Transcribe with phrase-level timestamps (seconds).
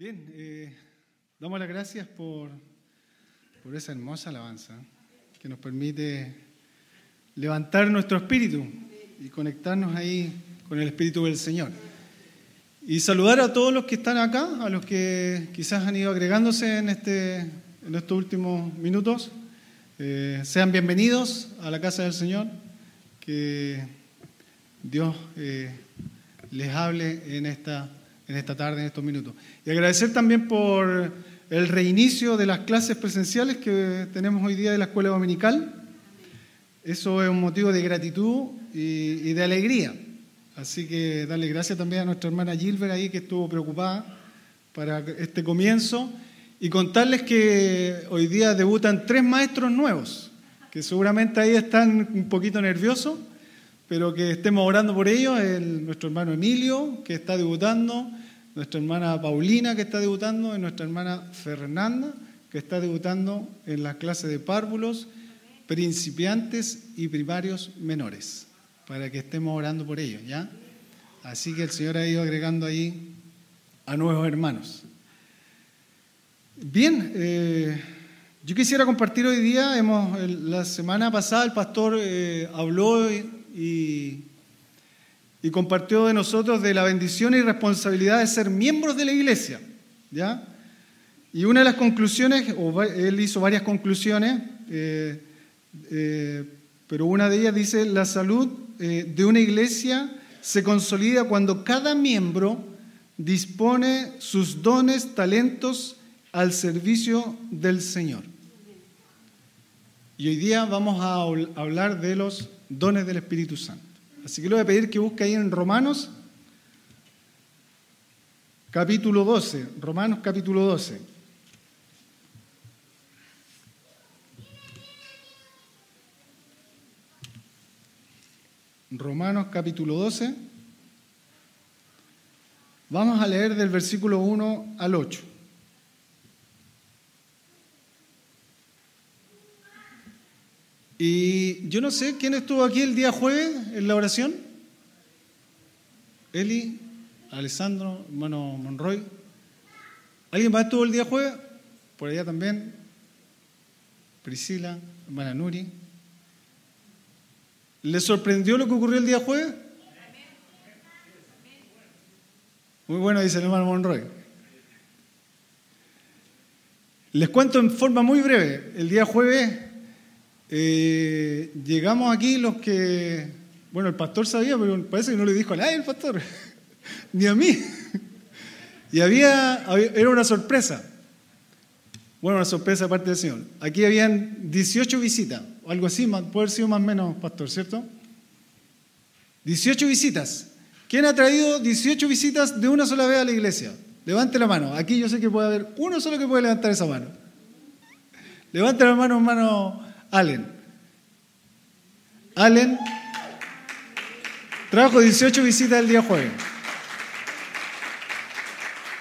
[0.00, 0.72] Bien, eh,
[1.38, 2.48] damos las gracias por,
[3.62, 4.72] por esa hermosa alabanza
[5.38, 6.34] que nos permite
[7.34, 8.64] levantar nuestro espíritu
[9.20, 10.32] y conectarnos ahí
[10.66, 11.70] con el espíritu del Señor.
[12.80, 16.78] Y saludar a todos los que están acá, a los que quizás han ido agregándose
[16.78, 17.40] en, este,
[17.86, 19.30] en estos últimos minutos.
[19.98, 22.46] Eh, sean bienvenidos a la casa del Señor,
[23.20, 23.86] que
[24.82, 25.70] Dios eh,
[26.50, 27.99] les hable en esta
[28.30, 29.34] en esta tarde, en estos minutos.
[29.66, 31.12] Y agradecer también por
[31.50, 35.74] el reinicio de las clases presenciales que tenemos hoy día de la escuela dominical.
[36.84, 39.92] Eso es un motivo de gratitud y, de alegría.
[40.54, 44.18] Así que darle gracias también a nuestra hermana Gilbert ahí que estuvo preocupada
[44.72, 46.12] para este comienzo
[46.60, 50.30] y contarles que hoy día debutan tres maestros nuevos,
[50.70, 53.18] que seguramente ahí están un poquito nerviosos,
[53.90, 58.08] pero que estemos orando por ellos, el, nuestro hermano Emilio, que está debutando,
[58.54, 62.14] nuestra hermana Paulina que está debutando y nuestra hermana Fernanda
[62.52, 65.08] que está debutando en la clase de párvulos,
[65.66, 68.46] principiantes y primarios menores,
[68.86, 70.48] para que estemos orando por ellos, ¿ya?
[71.24, 73.12] Así que el Señor ha ido agregando ahí
[73.86, 74.84] a nuevos hermanos.
[76.54, 77.82] Bien, eh,
[78.44, 83.08] yo quisiera compartir hoy día, hemos, la semana pasada el pastor eh, habló
[83.54, 89.60] y compartió de nosotros de la bendición y responsabilidad de ser miembros de la iglesia.
[90.10, 90.46] ¿ya?
[91.32, 95.22] Y una de las conclusiones, o él hizo varias conclusiones, eh,
[95.90, 96.44] eh,
[96.86, 98.48] pero una de ellas dice, la salud
[98.80, 102.64] eh, de una iglesia se consolida cuando cada miembro
[103.16, 105.96] dispone sus dones, talentos
[106.32, 108.24] al servicio del Señor.
[110.18, 111.22] Y hoy día vamos a
[111.60, 113.84] hablar de los dones del Espíritu Santo.
[114.24, 116.08] Así que le voy a pedir que busque ahí en Romanos
[118.70, 121.00] capítulo 12, Romanos capítulo 12.
[128.92, 130.34] Romanos capítulo 12.
[132.88, 135.29] Vamos a leer del versículo 1 al 8.
[141.02, 144.34] Y yo no sé quién estuvo aquí el día jueves en la oración.
[146.34, 146.78] Eli,
[147.30, 149.02] Alessandro, hermano Monroy.
[150.30, 151.32] ¿Alguien más estuvo el día jueves?
[151.96, 152.74] Por allá también.
[154.22, 155.66] Priscila, hermana Nuri.
[157.80, 159.54] ¿Le sorprendió lo que ocurrió el día jueves?
[162.88, 164.02] Muy bueno, dice el hermano Monroy.
[167.12, 168.74] Les cuento en forma muy breve.
[168.76, 169.69] El día jueves
[170.52, 173.28] eh, llegamos aquí los que,
[173.70, 176.20] bueno, el pastor sabía, pero parece que no le dijo a nadie el pastor,
[177.12, 177.56] ni a mí.
[178.92, 180.84] Y había, era una sorpresa.
[182.20, 183.38] Bueno, una sorpresa aparte del Señor.
[183.60, 187.84] Aquí habían 18 visitas, o algo así, puede haber sido más o menos, pastor, ¿cierto?
[189.44, 190.48] 18 visitas.
[190.88, 193.72] ¿Quién ha traído 18 visitas de una sola vez a la iglesia?
[194.04, 194.74] Levante la mano.
[194.74, 197.06] Aquí yo sé que puede haber uno solo que puede levantar esa mano.
[198.52, 200.46] Levante la mano, hermano Allen.
[202.34, 202.78] Allen
[204.70, 206.32] trajo 18 visitas el día jueves.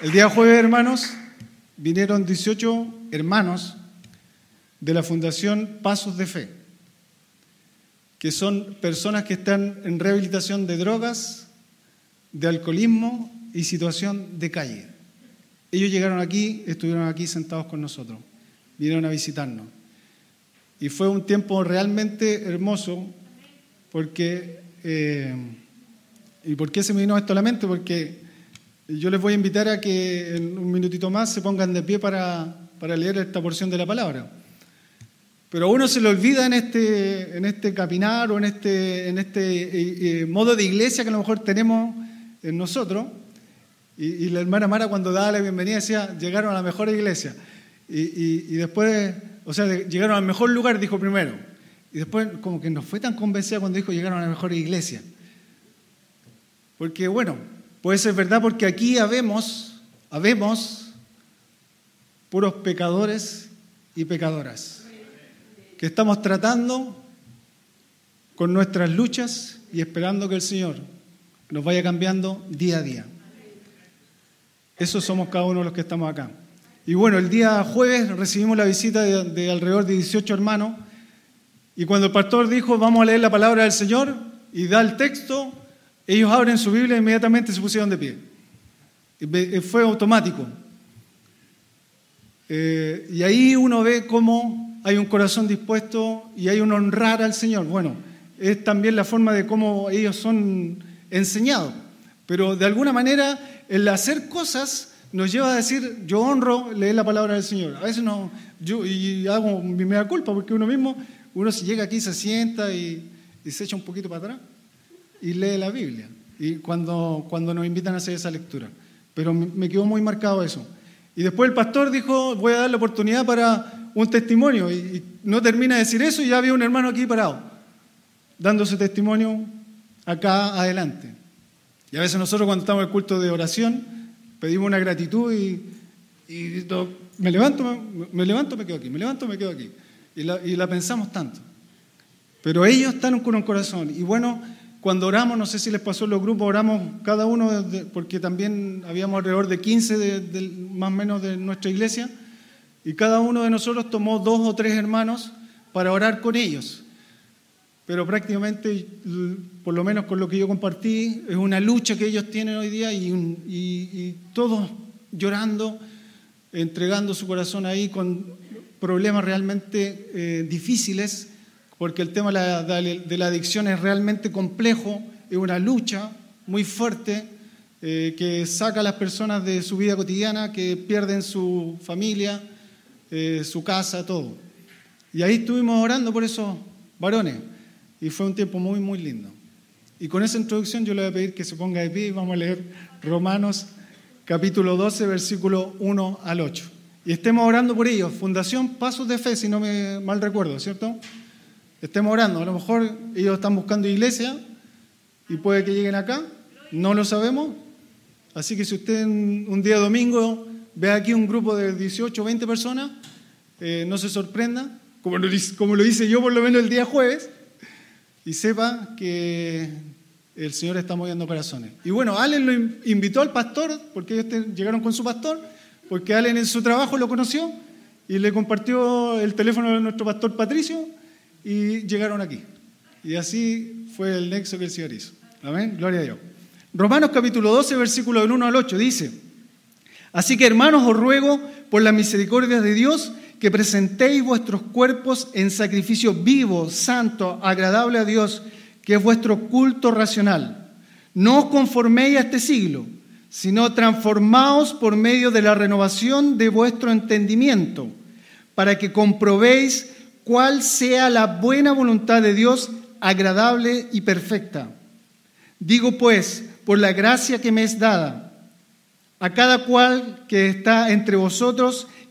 [0.02, 1.14] El día jueves, hermanos,
[1.78, 3.76] vinieron 18 hermanos
[4.80, 6.50] de la Fundación Pasos de Fe,
[8.18, 11.48] que son personas que están en rehabilitación de drogas,
[12.32, 14.88] de alcoholismo y situación de calle.
[15.72, 18.20] Ellos llegaron aquí, estuvieron aquí sentados con nosotros,
[18.78, 19.79] vinieron a visitarnos.
[20.80, 23.06] Y fue un tiempo realmente hermoso
[23.92, 24.60] porque...
[24.84, 25.36] Eh,
[26.44, 27.68] ¿Y por qué se me vino esto a la mente?
[27.68, 28.20] Porque
[28.88, 32.00] yo les voy a invitar a que en un minutito más se pongan de pie
[32.00, 34.32] para, para leer esta porción de la palabra.
[35.50, 39.18] Pero a uno se le olvida en este, en este caminar o en este, en
[39.18, 41.96] este eh, eh, modo de iglesia que a lo mejor tenemos
[42.42, 43.08] en nosotros.
[43.98, 47.36] Y, y, la hermana Mara cuando daba la bienvenida decía, llegaron a la mejor iglesia.
[47.90, 49.14] Y, y, y después
[49.50, 51.34] o sea, llegaron al mejor lugar, dijo primero.
[51.92, 55.02] Y después como que no fue tan convencida cuando dijo llegaron a la mejor iglesia.
[56.78, 57.36] Porque bueno,
[57.82, 59.82] puede ser verdad porque aquí habemos,
[60.12, 60.92] habemos
[62.30, 63.50] puros pecadores
[63.96, 64.84] y pecadoras
[65.80, 66.96] que estamos tratando
[68.36, 70.76] con nuestras luchas y esperando que el Señor
[71.50, 73.06] nos vaya cambiando día a día.
[74.78, 76.30] Eso somos cada uno de los que estamos acá.
[76.90, 80.76] Y bueno, el día jueves recibimos la visita de, alrededor de 18 hermanos.
[81.76, 84.16] Y cuando el pastor dijo, vamos a leer la palabra del Señor
[84.52, 85.54] y da el texto,
[86.08, 88.18] ellos abren su Biblia e inmediatamente se pusieron de pie.
[89.62, 90.48] Fue automático.
[92.50, 97.36] Eh, y ahí uno ve cómo hay un corazón dispuesto y hay un honrar al
[97.36, 97.68] Señor.
[97.68, 97.98] Bueno,
[98.40, 101.72] es también la forma de cómo ellos son enseñados.
[102.26, 107.04] Pero de alguna manera el hacer cosas nos lleva a decir, yo honro leer la
[107.04, 107.76] palabra del Señor.
[107.78, 110.96] A veces no, yo y hago mi mea culpa porque uno mismo,
[111.34, 113.10] uno se llega aquí, se sienta y,
[113.46, 114.40] se echa un poquito para atrás
[115.22, 116.08] y lee la Biblia.
[116.38, 118.70] Y cuando, cuando nos invitan a hacer esa lectura.
[119.16, 120.66] Pero me, quedó muy marcado eso.
[121.16, 124.72] Y después el pastor dijo, voy a dar la oportunidad para un testimonio.
[124.72, 127.42] Y, no termina de decir eso y ya había un hermano aquí parado,
[128.38, 129.44] dando su testimonio
[130.06, 131.14] acá adelante.
[131.92, 133.99] Y a veces nosotros cuando estamos en el culto de oración
[134.40, 135.62] pedimos una gratitud y,
[137.18, 137.64] me levanto,
[138.12, 139.72] me, levanto, me quedo aquí, me levanto, me quedo aquí.
[140.16, 141.40] Y la, pensamos tanto.
[142.44, 143.92] Pero ellos están con un corazón.
[143.96, 144.42] Y bueno,
[144.80, 148.84] cuando oramos, no sé si les pasó en los grupos, oramos cada uno, porque también
[148.88, 150.22] habíamos alrededor de 15
[150.72, 152.10] más o menos de nuestra iglesia,
[152.86, 155.34] y cada uno de nosotros tomó dos o tres hermanos
[155.74, 156.84] para orar con ellos
[157.90, 158.86] pero prácticamente,
[159.64, 162.70] por lo menos con lo que yo compartí, es una lucha que ellos tienen hoy
[162.70, 164.70] día y, todos
[165.12, 165.80] llorando,
[166.54, 168.36] entregando su corazón ahí con
[168.80, 171.30] problemas realmente eh, difíciles,
[171.80, 175.02] porque el tema de la, adicción es realmente complejo,
[175.32, 176.12] es una lucha
[176.46, 177.24] muy fuerte
[177.82, 182.40] eh, que saca a las personas de su vida cotidiana, que pierden su familia,
[183.10, 184.38] eh, su casa, todo.
[185.12, 186.56] Y ahí estuvimos orando por esos
[187.00, 187.49] varones.
[188.02, 189.30] Y fue un tiempo muy, muy lindo.
[190.00, 192.12] Y con esa introducción yo le voy a pedir que se ponga de pie y
[192.12, 192.64] vamos a leer
[193.02, 193.68] Romanos
[194.24, 196.66] capítulo 12, versículo 1 al 8.
[197.06, 198.14] Y estemos orando por ellos.
[198.14, 200.96] Fundación Pasos de Fe, si no me mal recuerdo, ¿cierto?
[201.82, 202.40] Estemos orando.
[202.40, 204.38] A lo mejor ellos están buscando iglesia
[205.28, 206.22] y puede que lleguen acá.
[206.72, 207.50] No lo sabemos.
[208.34, 212.48] Así que si usted un día domingo ve aquí un grupo de 18 o 20
[212.48, 212.92] personas,
[213.60, 215.18] eh, no se sorprenda, como
[215.58, 217.30] como lo hice yo por lo menos el día jueves,
[218.26, 219.70] y sepa que
[220.36, 221.72] el Señor está moviendo corazones.
[221.84, 222.54] Y bueno, Allen lo
[222.86, 225.40] invitó al pastor, porque ellos llegaron con su pastor,
[225.90, 227.52] porque Allen en su trabajo lo conoció
[228.08, 230.88] y le compartió el teléfono de nuestro pastor Patricio
[231.44, 232.42] y llegaron aquí.
[233.04, 235.12] Y así fue el nexo que el Señor hizo.
[235.44, 236.18] Amén, gloria a Dios.
[236.74, 239.12] Romanos capítulo 12, versículo del 1 al 8 dice,
[240.12, 241.40] Así que hermanos os ruego
[241.70, 248.06] por la misericordia de Dios que presentéis vuestros cuerpos en sacrificio vivo, santo, agradable a
[248.06, 248.42] Dios,
[248.82, 250.72] que es vuestro culto racional.
[251.14, 252.86] No os conforméis a este siglo,
[253.30, 257.88] sino transformaos por medio de la renovación de vuestro entendimiento,
[258.56, 259.92] para que comprobéis
[260.24, 264.70] cuál sea la buena voluntad de Dios, agradable y perfecta.
[265.60, 268.34] Digo pues, por la gracia que me es dada,
[269.20, 271.88] a cada cual que está entre vosotros,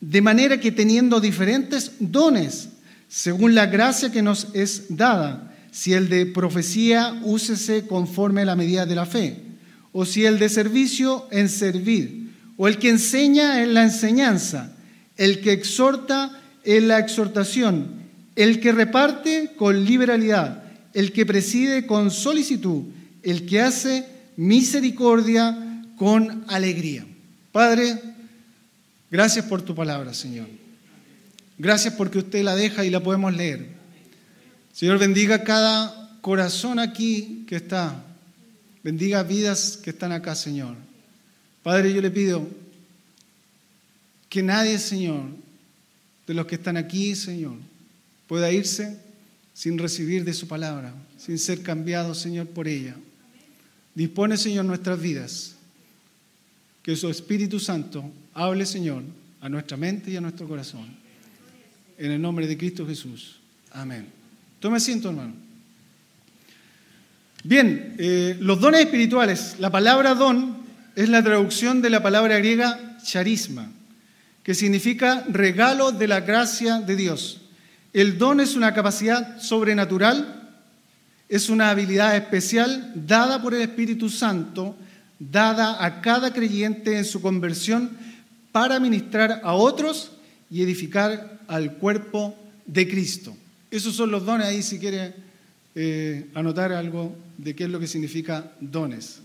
[0.00, 2.70] De manera que teniendo diferentes dones,
[3.08, 8.56] según la gracia que nos es dada, si el de profecía úsese conforme a la
[8.56, 9.36] medida de la fe,
[9.92, 14.72] o si el de servicio en servir, o el que enseña en la enseñanza,
[15.16, 17.88] el que exhorta en la exhortación,
[18.36, 20.64] el que reparte con liberalidad,
[20.94, 22.84] el que preside con solicitud,
[23.22, 27.04] el que hace misericordia con alegría.
[27.52, 28.09] Padre,
[29.10, 30.46] Gracias por tu palabra, Señor.
[31.58, 33.66] Gracias porque usted la deja y la podemos leer.
[34.72, 38.04] Señor, bendiga cada corazón aquí que está.
[38.82, 40.76] Bendiga vidas que están acá, Señor.
[41.62, 42.48] Padre, yo le pido
[44.28, 45.24] que nadie, Señor,
[46.26, 47.56] de los que están aquí, Señor,
[48.28, 48.98] pueda irse
[49.52, 52.96] sin recibir de su palabra, sin ser cambiado, Señor, por ella.
[53.94, 55.56] Dispone, Señor, nuestras vidas.
[56.82, 59.02] Que su Espíritu Santo Hable, Señor,
[59.40, 60.86] a nuestra mente y a nuestro corazón.
[61.98, 63.40] En el nombre de Cristo Jesús.
[63.72, 64.06] Amén.
[64.58, 65.34] Tome asiento, hermano.
[67.42, 69.56] Bien, eh, los dones espirituales.
[69.58, 70.58] La palabra don
[70.94, 73.70] es la traducción de la palabra griega charisma,
[74.42, 77.40] que significa regalo de la gracia de Dios.
[77.92, 80.50] El don es una capacidad sobrenatural,
[81.28, 84.76] es una habilidad especial dada por el Espíritu Santo,
[85.18, 87.90] dada a cada creyente en su conversión
[88.52, 90.12] para ministrar a otros
[90.50, 92.34] y edificar al cuerpo
[92.66, 93.36] de Cristo.
[93.70, 95.14] Esos son los dones ahí si quiere
[95.74, 99.20] eh, anotar algo de qué es lo que significa dones.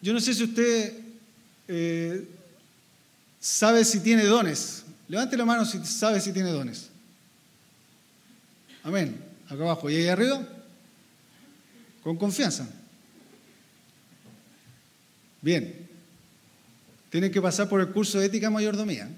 [0.00, 0.92] Yo no sé si usted
[1.68, 2.28] eh,
[3.40, 4.84] sabe si tiene dones.
[5.08, 6.90] Levante la mano si sabe si tiene dones.
[8.82, 9.22] Amén.
[9.46, 9.90] Acá abajo.
[9.90, 10.46] ¿Y ahí arriba?
[12.02, 12.68] Con confianza.
[15.40, 15.87] Bien.
[17.10, 19.08] Tienen que pasar por el curso de ética mayordomía.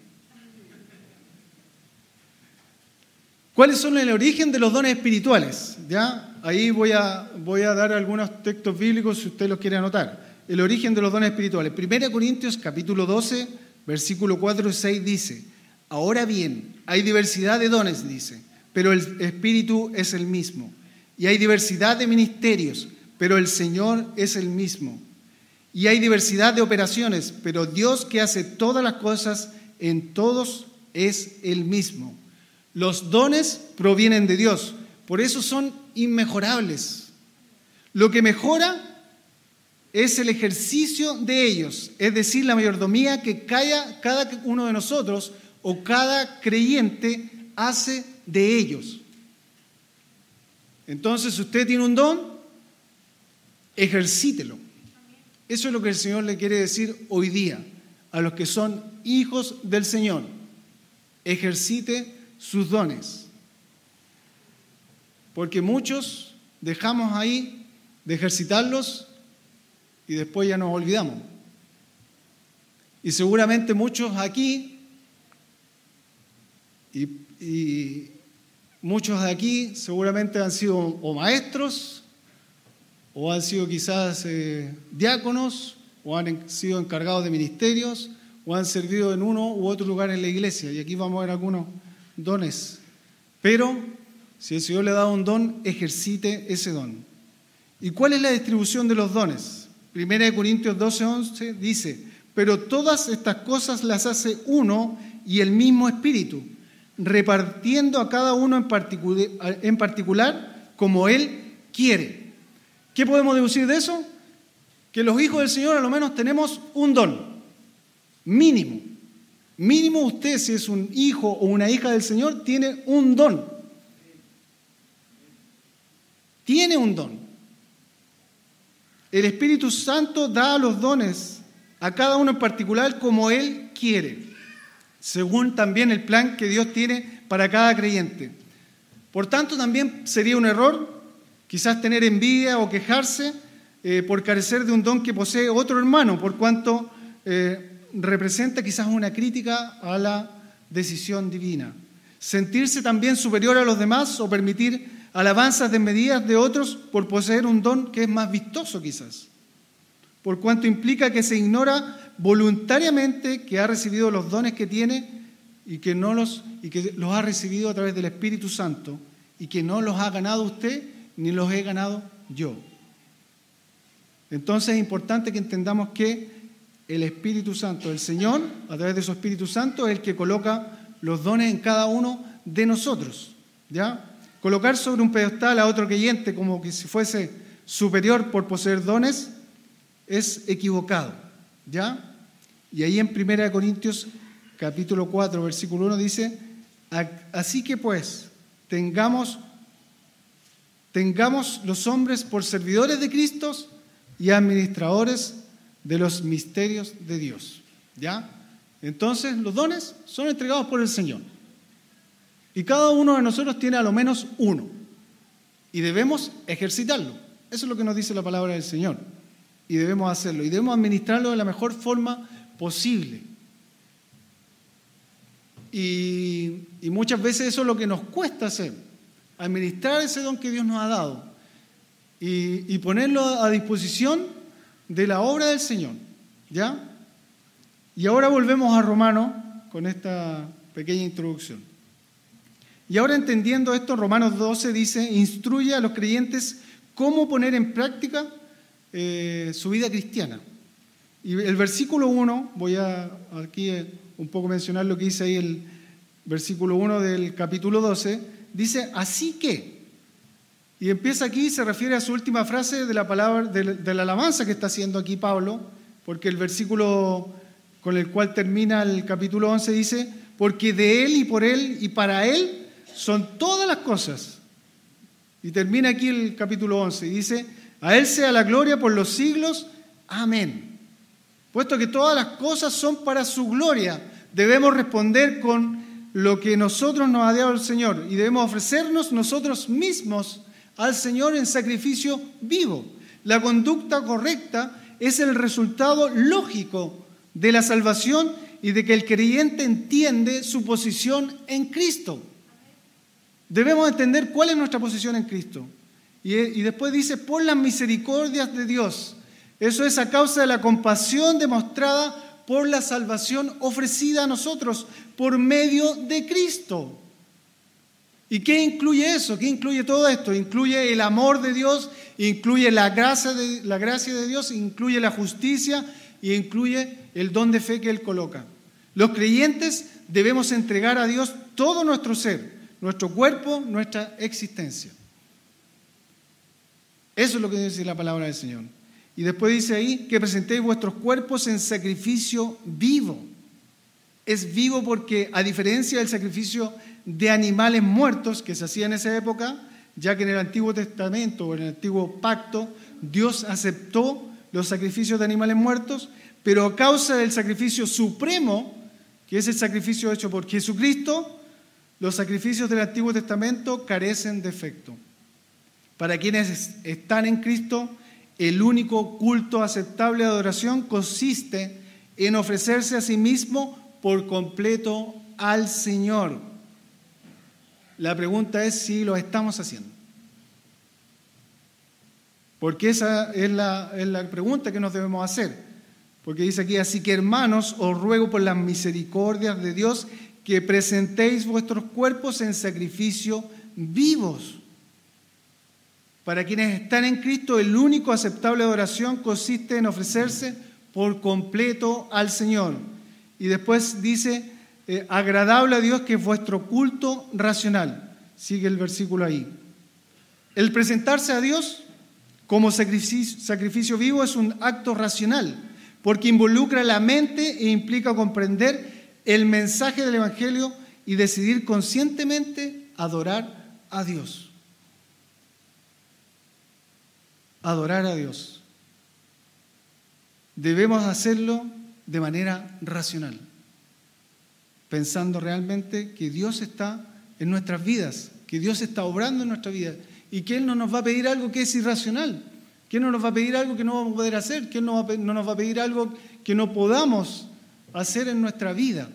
[3.55, 5.77] ¿Cuáles son el origen de los dones espirituales?
[5.89, 6.39] ¿Ya?
[6.43, 10.31] Ahí voy a, voy a dar algunos textos bíblicos si usted los quiere anotar.
[10.49, 11.73] El origen de los dones espirituales.
[11.77, 13.49] 1 Corintios capítulo 12,
[13.87, 15.45] versículo 4 y 6 dice,
[15.89, 18.41] ahora bien, hay diversidad de dones, dice,
[18.73, 20.73] pero el Espíritu es el mismo.
[21.19, 24.99] Y hay diversidad de ministerios, pero el Señor es el mismo.
[25.73, 31.37] Y hay diversidad de operaciones, pero Dios que hace todas las cosas en todos es
[31.43, 32.17] el mismo.
[32.75, 34.75] Los dones provienen de Dios,
[35.07, 37.09] por eso son inmejorables.
[37.93, 38.91] Lo que mejora
[39.93, 45.83] es el ejercicio de ellos, es decir, la mayordomía que cada uno de nosotros o
[45.83, 49.01] cada creyente hace de ellos.
[50.87, 52.21] Entonces, si usted tiene un don,
[53.77, 54.59] ejercítelo.
[55.51, 57.61] Eso es lo que el Señor le quiere decir hoy día
[58.13, 60.23] a los que son hijos del Señor.
[61.25, 63.27] Ejercite sus dones.
[65.35, 67.67] Porque muchos dejamos ahí
[68.05, 69.09] de ejercitarlos
[70.07, 71.17] y después ya nos olvidamos.
[73.03, 74.79] Y seguramente muchos aquí
[76.95, 78.09] y,
[78.81, 82.00] muchos de aquí seguramente han sido o maestros
[83.15, 88.11] o han sido quizás eh, diáconos, o han sido encargados de ministerios,
[88.47, 90.73] o han servido en uno u otro lugar en la iglesia.
[90.73, 91.67] Y aquí vamos a ver algunos
[92.17, 92.79] dones.
[93.43, 93.77] Pero
[94.39, 97.05] si el Señor le dado un don, ejercite ese don.
[97.81, 99.69] ¿Y cuál es la distribución de los dones?
[99.93, 105.51] Primera de Corintios 12, 11 dice, pero todas estas cosas las hace uno y el
[105.51, 106.43] mismo Espíritu,
[106.97, 112.20] repartiendo a cada uno en particular como Él quiere.
[113.01, 114.07] ¿Qué podemos deducir de eso?
[114.93, 117.41] Que los hijos del Señor a lo menos tenemos un don,
[118.27, 118.79] mínimo.
[119.57, 123.43] Mínimo usted, si es un hijo o una hija del Señor, tiene un don.
[126.45, 127.19] Tiene un don.
[129.11, 131.41] El Espíritu Santo da los dones
[131.81, 134.25] a cada uno en particular como Él quiere,
[135.01, 138.31] según también el plan que Dios tiene para cada creyente.
[139.11, 141.00] Por tanto, también sería un error
[141.51, 143.35] Quizás tener envidia o quejarse
[143.83, 146.89] eh, por carecer de un don que posee otro hermano, por cuanto
[147.25, 150.31] eh, representa quizás una crítica a la
[150.71, 151.75] decisión divina.
[152.21, 157.63] Sentirse también superior a los demás o permitir alabanzas desmedidas de otros por poseer un
[157.63, 159.27] don que es más vistoso quizás.
[160.23, 165.27] Por cuanto implica que se ignora voluntariamente que ha recibido los dones que tiene
[165.67, 169.01] y que, no los, y que los ha recibido a través del Espíritu Santo
[169.41, 172.55] y que no los ha ganado usted ni los he ganado yo.
[174.31, 176.31] Entonces es importante que entendamos que
[176.89, 180.79] el Espíritu Santo, el Señor, a través de su Espíritu Santo, es el que coloca
[181.03, 183.37] los dones en cada uno de nosotros.
[183.69, 184.17] ¿Ya?
[184.41, 187.31] Colocar sobre un pedestal a otro creyente como que si fuese
[187.67, 189.31] superior por poseer dones
[190.07, 191.13] es equivocado.
[191.67, 192.17] ¿Ya?
[192.73, 194.07] Y ahí en 1 Corintios
[194.57, 196.39] capítulo 4, versículo 1 dice,
[197.31, 198.31] así que pues
[198.69, 199.39] tengamos
[200.93, 203.53] tengamos los hombres por servidores de Cristo
[204.19, 205.37] y administradores
[205.85, 207.63] de los misterios de Dios.
[207.97, 208.29] ¿Ya?
[208.83, 211.21] Entonces, los dones son entregados por el Señor.
[212.55, 214.69] Y cada uno de nosotros tiene a lo menos uno.
[215.73, 217.13] Y debemos ejercitarlo.
[217.51, 218.99] Eso es lo que nos dice la palabra del Señor.
[219.69, 220.45] Y debemos hacerlo.
[220.45, 222.29] Y debemos administrarlo de la mejor forma
[222.59, 223.23] posible.
[225.71, 228.90] Y, y muchas veces eso es lo que nos cuesta hacer
[229.41, 231.25] administrar ese don que Dios nos ha dado
[232.21, 234.27] y, ponerlo a disposición
[234.89, 235.93] de la obra del Señor.
[236.51, 236.79] ¿Ya?
[237.97, 239.33] Y ahora volvemos a Romanos
[239.73, 241.63] con esta pequeña introducción.
[242.89, 246.61] Y ahora entendiendo esto, Romanos 12 dice, instruye a los creyentes
[246.95, 248.27] cómo poner en práctica
[248.93, 250.41] eh, su vida cristiana.
[251.23, 253.87] Y el versículo 1, voy a aquí eh,
[254.19, 255.63] un poco mencionar lo que dice ahí el
[256.25, 258.21] versículo 1 del capítulo 12,
[258.53, 259.81] dice, así que.
[260.79, 264.47] Y empieza aquí, se refiere a su última frase de la palabra, de, la alabanza
[264.47, 265.61] que está haciendo aquí Pablo,
[266.07, 267.35] porque el versículo
[267.83, 271.91] con el cual termina el capítulo 11, dice, porque de Él y por Él y
[271.91, 274.39] para Él son todas las cosas.
[275.43, 277.47] Y termina aquí el capítulo 11 y dice,
[277.81, 279.67] a Él sea la gloria por los siglos.
[280.09, 280.79] Amén.
[281.53, 284.01] Puesto que todas las cosas son para su gloria,
[284.33, 285.80] debemos responder con
[286.13, 290.41] lo que nosotros nos ha dado el Señor y debemos ofrecernos nosotros mismos
[290.77, 292.85] al Señor en sacrificio vivo.
[293.25, 299.65] La conducta correcta es el resultado lógico de la salvación y de que el creyente
[299.65, 302.23] entiende su posición en Cristo.
[303.49, 305.67] Debemos entender cuál es nuestra posición en Cristo.
[306.23, 309.17] Y, después dice, por las misericordias de Dios.
[309.59, 315.39] Eso es a causa de la compasión demostrada por la salvación ofrecida a nosotros por
[315.39, 316.99] medio de Cristo.
[318.29, 319.39] ¿Y qué incluye eso?
[319.39, 320.33] ¿Qué incluye todo esto?
[320.33, 325.11] Incluye el amor de Dios, incluye la gracia de, la gracia de Dios, incluye la
[325.11, 325.85] justicia
[326.23, 328.45] y incluye el don de fe que Él coloca.
[328.95, 334.93] Los creyentes debemos entregar a Dios todo nuestro ser, nuestro cuerpo, nuestra existencia.
[337.17, 338.63] Eso es lo que dice la palabra del Señor.
[339.21, 343.23] Y después dice ahí que presentéis vuestros cuerpos en sacrificio vivo.
[344.25, 346.73] Es vivo porque a diferencia del sacrificio
[347.05, 349.61] de animales muertos que se hacía en esa época,
[349.95, 352.67] ya que en el Antiguo Testamento o en el Antiguo Pacto
[353.03, 356.09] Dios aceptó los sacrificios de animales muertos,
[356.43, 358.75] pero a causa del sacrificio supremo,
[359.29, 361.43] que es el sacrificio hecho por Jesucristo,
[361.99, 364.97] los sacrificios del Antiguo Testamento carecen de efecto.
[365.99, 367.99] Para quienes están en Cristo,
[368.41, 371.79] el único culto aceptable de adoración consiste
[372.17, 376.41] en ofrecerse a sí mismo por completo al Señor.
[377.99, 379.91] La pregunta es si lo estamos haciendo.
[382.59, 385.55] Porque esa es la, es la pregunta que nos debemos hacer.
[386.25, 390.07] Porque dice aquí, así que hermanos, os ruego por las misericordias de Dios
[390.45, 393.45] que presentéis vuestros cuerpos en sacrificio
[393.77, 394.60] vivos.
[396.31, 400.55] Para quienes están en Cristo, el único aceptable adoración consiste en ofrecerse
[400.93, 402.77] por completo al Señor.
[403.41, 404.45] Y después dice,
[404.87, 408.17] eh, agradable a Dios que es vuestro culto racional.
[408.37, 409.45] Sigue el versículo ahí.
[410.55, 411.83] El presentarse a Dios
[412.47, 415.59] como sacrificio, sacrificio vivo es un acto racional,
[416.01, 420.73] porque involucra la mente e implica comprender el mensaje del Evangelio
[421.05, 424.50] y decidir conscientemente adorar a Dios.
[427.63, 428.61] Adorar a Dios.
[430.57, 431.67] Debemos hacerlo
[432.07, 433.39] de manera racional,
[434.89, 437.05] pensando realmente que Dios está
[437.39, 439.95] en nuestras vidas, que Dios está obrando en nuestra vida
[440.31, 442.43] y que Él no nos va a pedir algo que es irracional,
[442.89, 444.79] que Él no nos va a pedir algo que no vamos a poder hacer, que
[444.79, 446.13] Él no, no nos va a pedir algo
[446.45, 447.47] que no podamos
[447.93, 449.09] hacer en nuestra vida.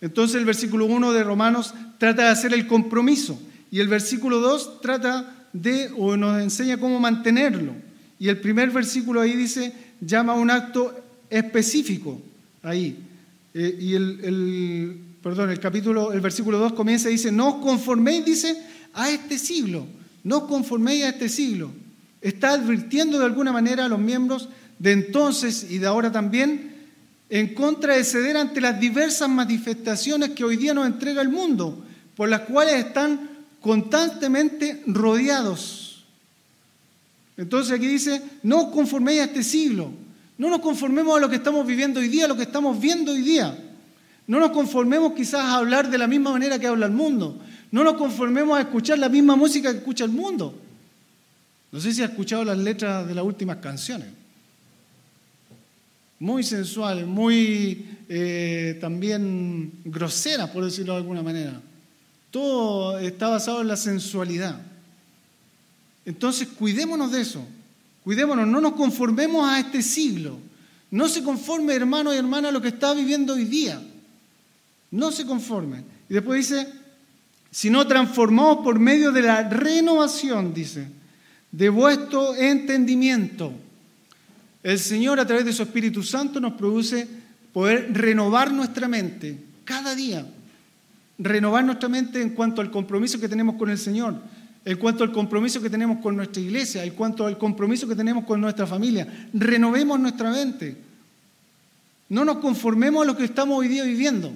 [0.00, 4.82] Entonces el versículo 1 de Romanos trata de hacer el compromiso y el versículo 2
[4.82, 7.72] trata de o nos enseña cómo mantenerlo.
[8.18, 10.94] Y el primer versículo ahí dice, llama a un acto
[11.30, 12.20] específico
[12.62, 12.98] ahí.
[13.54, 18.24] Eh, y el, perdón, el capítulo, el versículo 2 comienza y dice, no os conforméis,
[18.24, 18.56] dice,
[18.92, 19.86] a este siglo,
[20.24, 21.70] no os conforméis a este siglo.
[22.20, 26.74] Está advirtiendo de alguna manera a los miembros de entonces y de ahora también
[27.30, 31.84] en contra de ceder ante las diversas manifestaciones que hoy día nos entrega el mundo,
[32.16, 33.33] por las cuales están
[33.64, 36.04] constantemente rodeados.
[37.38, 39.90] Entonces aquí dice, no os conforméis a este siglo,
[40.36, 43.12] no nos conformemos a lo que estamos viviendo hoy día, a lo que estamos viendo
[43.12, 43.58] hoy día.
[44.26, 47.40] No nos conformemos quizás a hablar de la misma manera que habla el mundo.
[47.70, 50.54] No nos conformemos a escuchar la misma música que escucha el mundo.
[51.72, 54.08] No sé si ha escuchado las letras de las últimas canciones
[56.18, 61.60] muy sensual, muy eh, también grosera, por decirlo de alguna manera.
[62.34, 64.60] Todo está basado en la sensualidad.
[66.04, 67.46] Entonces, cuidémonos de eso.
[68.02, 70.40] Cuidémonos, no nos conformemos a este siglo.
[70.90, 73.80] No se conforme, hermano y hermana, a lo que está viviendo hoy día.
[74.90, 75.84] No se conforme.
[76.08, 76.66] Y después dice,
[77.52, 80.88] sino transformados por medio de la renovación, dice,
[81.52, 83.52] de vuestro entendimiento
[84.64, 87.06] el Señor a través de su Espíritu Santo nos produce
[87.52, 90.26] poder renovar nuestra mente cada día.
[91.18, 94.16] Renovar nuestra mente en cuanto al compromiso que tenemos con el Señor,
[94.64, 98.24] en cuanto al compromiso que tenemos con nuestra iglesia, en cuanto al compromiso que tenemos
[98.24, 99.28] con nuestra familia.
[99.32, 100.76] Renovemos nuestra mente.
[102.08, 104.32] No nos conformemos a lo que estamos hoy día viviendo,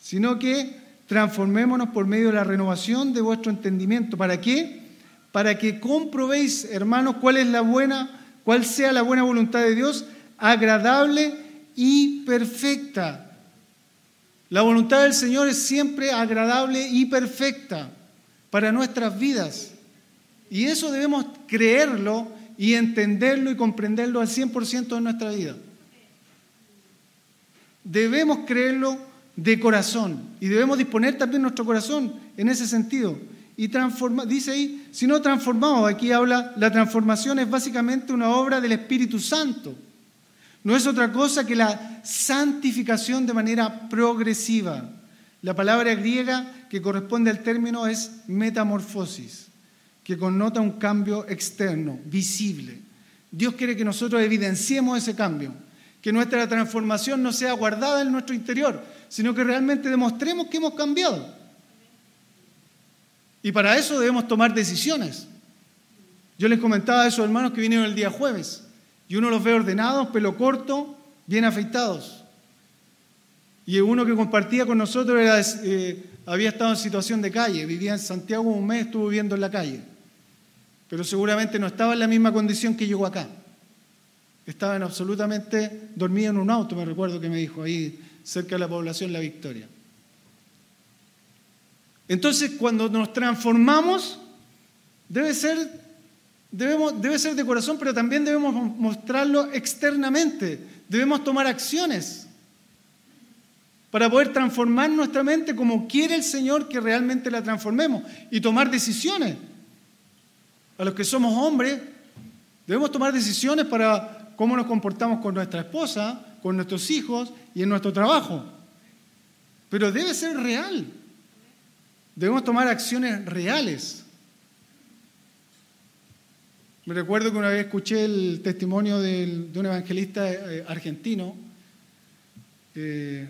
[0.00, 4.16] sino que transformémonos por medio de la renovación de vuestro entendimiento.
[4.16, 4.82] ¿Para qué?
[5.32, 10.04] Para que comprobéis, hermanos, cuál es la buena cuál sea la buena voluntad de Dios,
[10.38, 11.34] agradable
[11.74, 13.25] y perfecta.
[14.48, 17.90] La voluntad del Señor es siempre agradable y perfecta
[18.50, 19.72] para nuestras vidas.
[20.50, 25.56] Y eso debemos creerlo y entenderlo y comprenderlo al 100% de nuestra vida.
[27.82, 28.98] Debemos creerlo
[29.34, 33.18] de corazón y debemos disponer también nuestro corazón en ese sentido.
[33.56, 38.60] Y transforma, dice ahí, si no transformamos, aquí habla, la transformación es básicamente una obra
[38.60, 39.74] del Espíritu Santo.
[40.66, 44.82] No es otra cosa que la santificación de manera progresiva.
[45.42, 49.46] La palabra griega que corresponde al término es metamorfosis,
[50.02, 52.80] que connota un cambio externo, visible.
[53.30, 55.54] Dios quiere que nosotros evidenciemos ese cambio,
[56.02, 60.74] que nuestra transformación no sea guardada en nuestro interior, sino que realmente demostremos que hemos
[60.74, 61.32] cambiado.
[63.40, 65.28] Y para eso debemos tomar decisiones.
[66.36, 68.65] Yo les comentaba a esos hermanos que vinieron el día jueves,
[69.08, 72.24] y uno los ve ordenados, pelo corto, bien afeitados.
[73.66, 75.20] Y uno que compartía con nosotros
[75.64, 79.40] eh, había estado en situación de calle, vivía en Santiago un mes, estuvo viviendo en
[79.40, 79.80] la calle.
[80.88, 83.26] Pero seguramente no estaba en la misma condición que llegó acá.
[84.46, 88.60] Estaba en absolutamente dormido en un auto, me recuerdo que me dijo ahí cerca de
[88.60, 89.66] la población La Victoria.
[92.08, 94.20] Entonces, cuando nos transformamos,
[95.08, 95.85] debe ser,
[96.50, 100.60] debemos, debe ser de corazón, pero también debemos mostrarlo externamente.
[100.88, 102.26] Debemos tomar acciones
[103.90, 108.70] para poder transformar nuestra mente como quiere el Señor que realmente la transformemos y tomar
[108.70, 109.36] decisiones.
[110.78, 111.80] A los que somos hombres,
[112.66, 117.68] debemos tomar decisiones para cómo nos comportamos con nuestra esposa, con nuestros hijos y en
[117.68, 118.44] nuestro trabajo.
[119.70, 120.86] Pero debe ser real.
[122.14, 124.05] Debemos tomar acciones reales.
[126.86, 131.34] Me recuerdo que una vez escuché el testimonio de un evangelista eh, argentino
[132.76, 133.28] eh,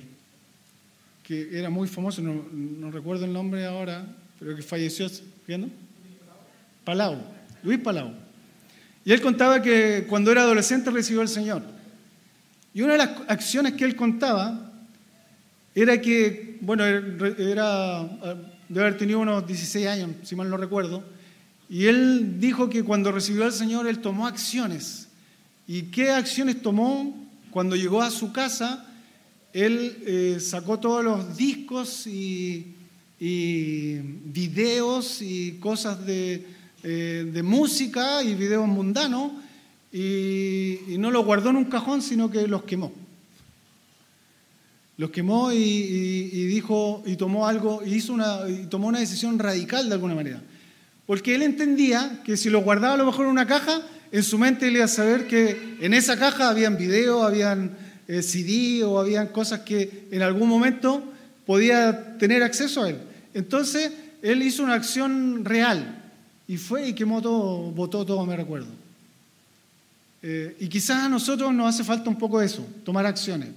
[1.22, 4.06] que era muy famoso, no, recuerdo el nombre ahora,
[4.38, 5.08] pero que falleció,
[5.46, 5.70] ¿viendo?
[6.84, 7.16] Palau,
[7.62, 8.12] Luis Palau.
[9.06, 11.62] Y él contaba que cuando era adolescente recibió al Señor.
[12.74, 14.70] Y una de las acciones que él contaba
[15.74, 18.02] era que, bueno, era,
[18.68, 21.15] debe haber tenido unos 16 años, si mal no recuerdo,
[21.68, 25.08] y él dijo que cuando recibió al Señor, él tomó acciones.
[25.66, 27.26] ¿Y qué acciones tomó?
[27.50, 28.86] Cuando llegó a su casa,
[29.52, 32.72] él eh, sacó todos los discos y,
[33.18, 36.46] videos y cosas de,
[36.82, 39.32] eh, de música y videos mundanos
[39.92, 42.92] y, no los guardó en un cajón, sino que los quemó.
[44.98, 50.14] Los quemó y, dijo, y tomó algo, hizo una, tomó una decisión radical de alguna
[50.14, 50.42] manera.
[51.06, 54.38] Porque él entendía que si lo guardaba a lo mejor en una caja, en su
[54.38, 57.76] mente él iba a saber que en esa caja habían videos, habían
[58.08, 61.02] eh, CD o habían cosas que en algún momento
[61.44, 62.98] podía tener acceso a él.
[63.34, 63.92] Entonces
[64.22, 66.02] él hizo una acción real
[66.48, 68.68] y fue y quemó todo, botó todo, me recuerdo.
[70.22, 73.48] Eh, y quizás a nosotros nos hace falta un poco eso, tomar acciones.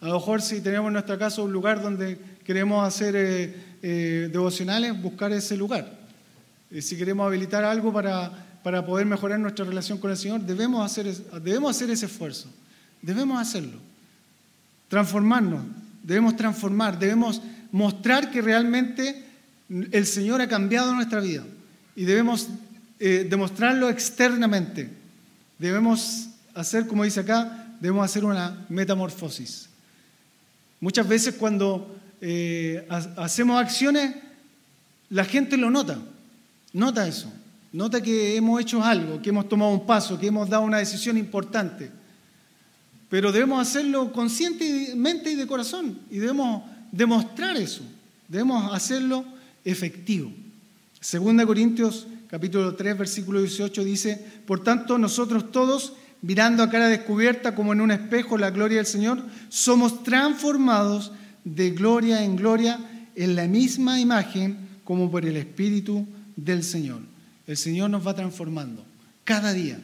[0.00, 5.00] A lo mejor si tenemos en nuestra casa un lugar donde queremos hacer eh, devocionales,
[5.00, 6.01] buscar ese lugar.
[6.80, 11.12] Si queremos habilitar algo para, para poder mejorar nuestra relación con el Señor, debemos hacer,
[11.42, 12.48] debemos hacer ese esfuerzo.
[13.02, 13.78] Debemos hacerlo.
[14.88, 15.64] Transformarnos.
[16.02, 16.98] Debemos transformar.
[16.98, 19.24] Debemos mostrar que realmente
[19.68, 21.44] el Señor ha cambiado nuestra vida.
[21.96, 22.48] Y debemos
[22.98, 25.02] demostrarlo externamente
[25.62, 29.68] debemos hacer, como dice acá, debemos hacer una metamorfosis.
[30.80, 32.84] Muchas veces cuando eh,
[33.16, 34.16] hacemos acciones,
[35.08, 36.00] la gente lo nota,
[36.72, 37.32] nota eso,
[37.72, 41.16] nota que hemos hecho algo, que hemos tomado un paso, que hemos dado una decisión
[41.16, 41.90] importante.
[43.08, 47.82] Pero debemos hacerlo conscientemente y de corazón, y debemos demostrar eso,
[48.28, 49.24] debemos hacerlo
[49.64, 50.32] efectivo.
[51.00, 57.54] Segunda Corintios capítulo 3, versículo 18 dice, por tanto nosotros todos, mirando a cara descubierta
[57.54, 61.12] como en un espejo la gloria del Señor, somos transformados
[61.44, 62.78] de gloria en gloria
[63.16, 67.00] en la misma imagen como por el Espíritu del Señor.
[67.46, 68.84] El Señor nos va transformando
[69.24, 69.78] cada día,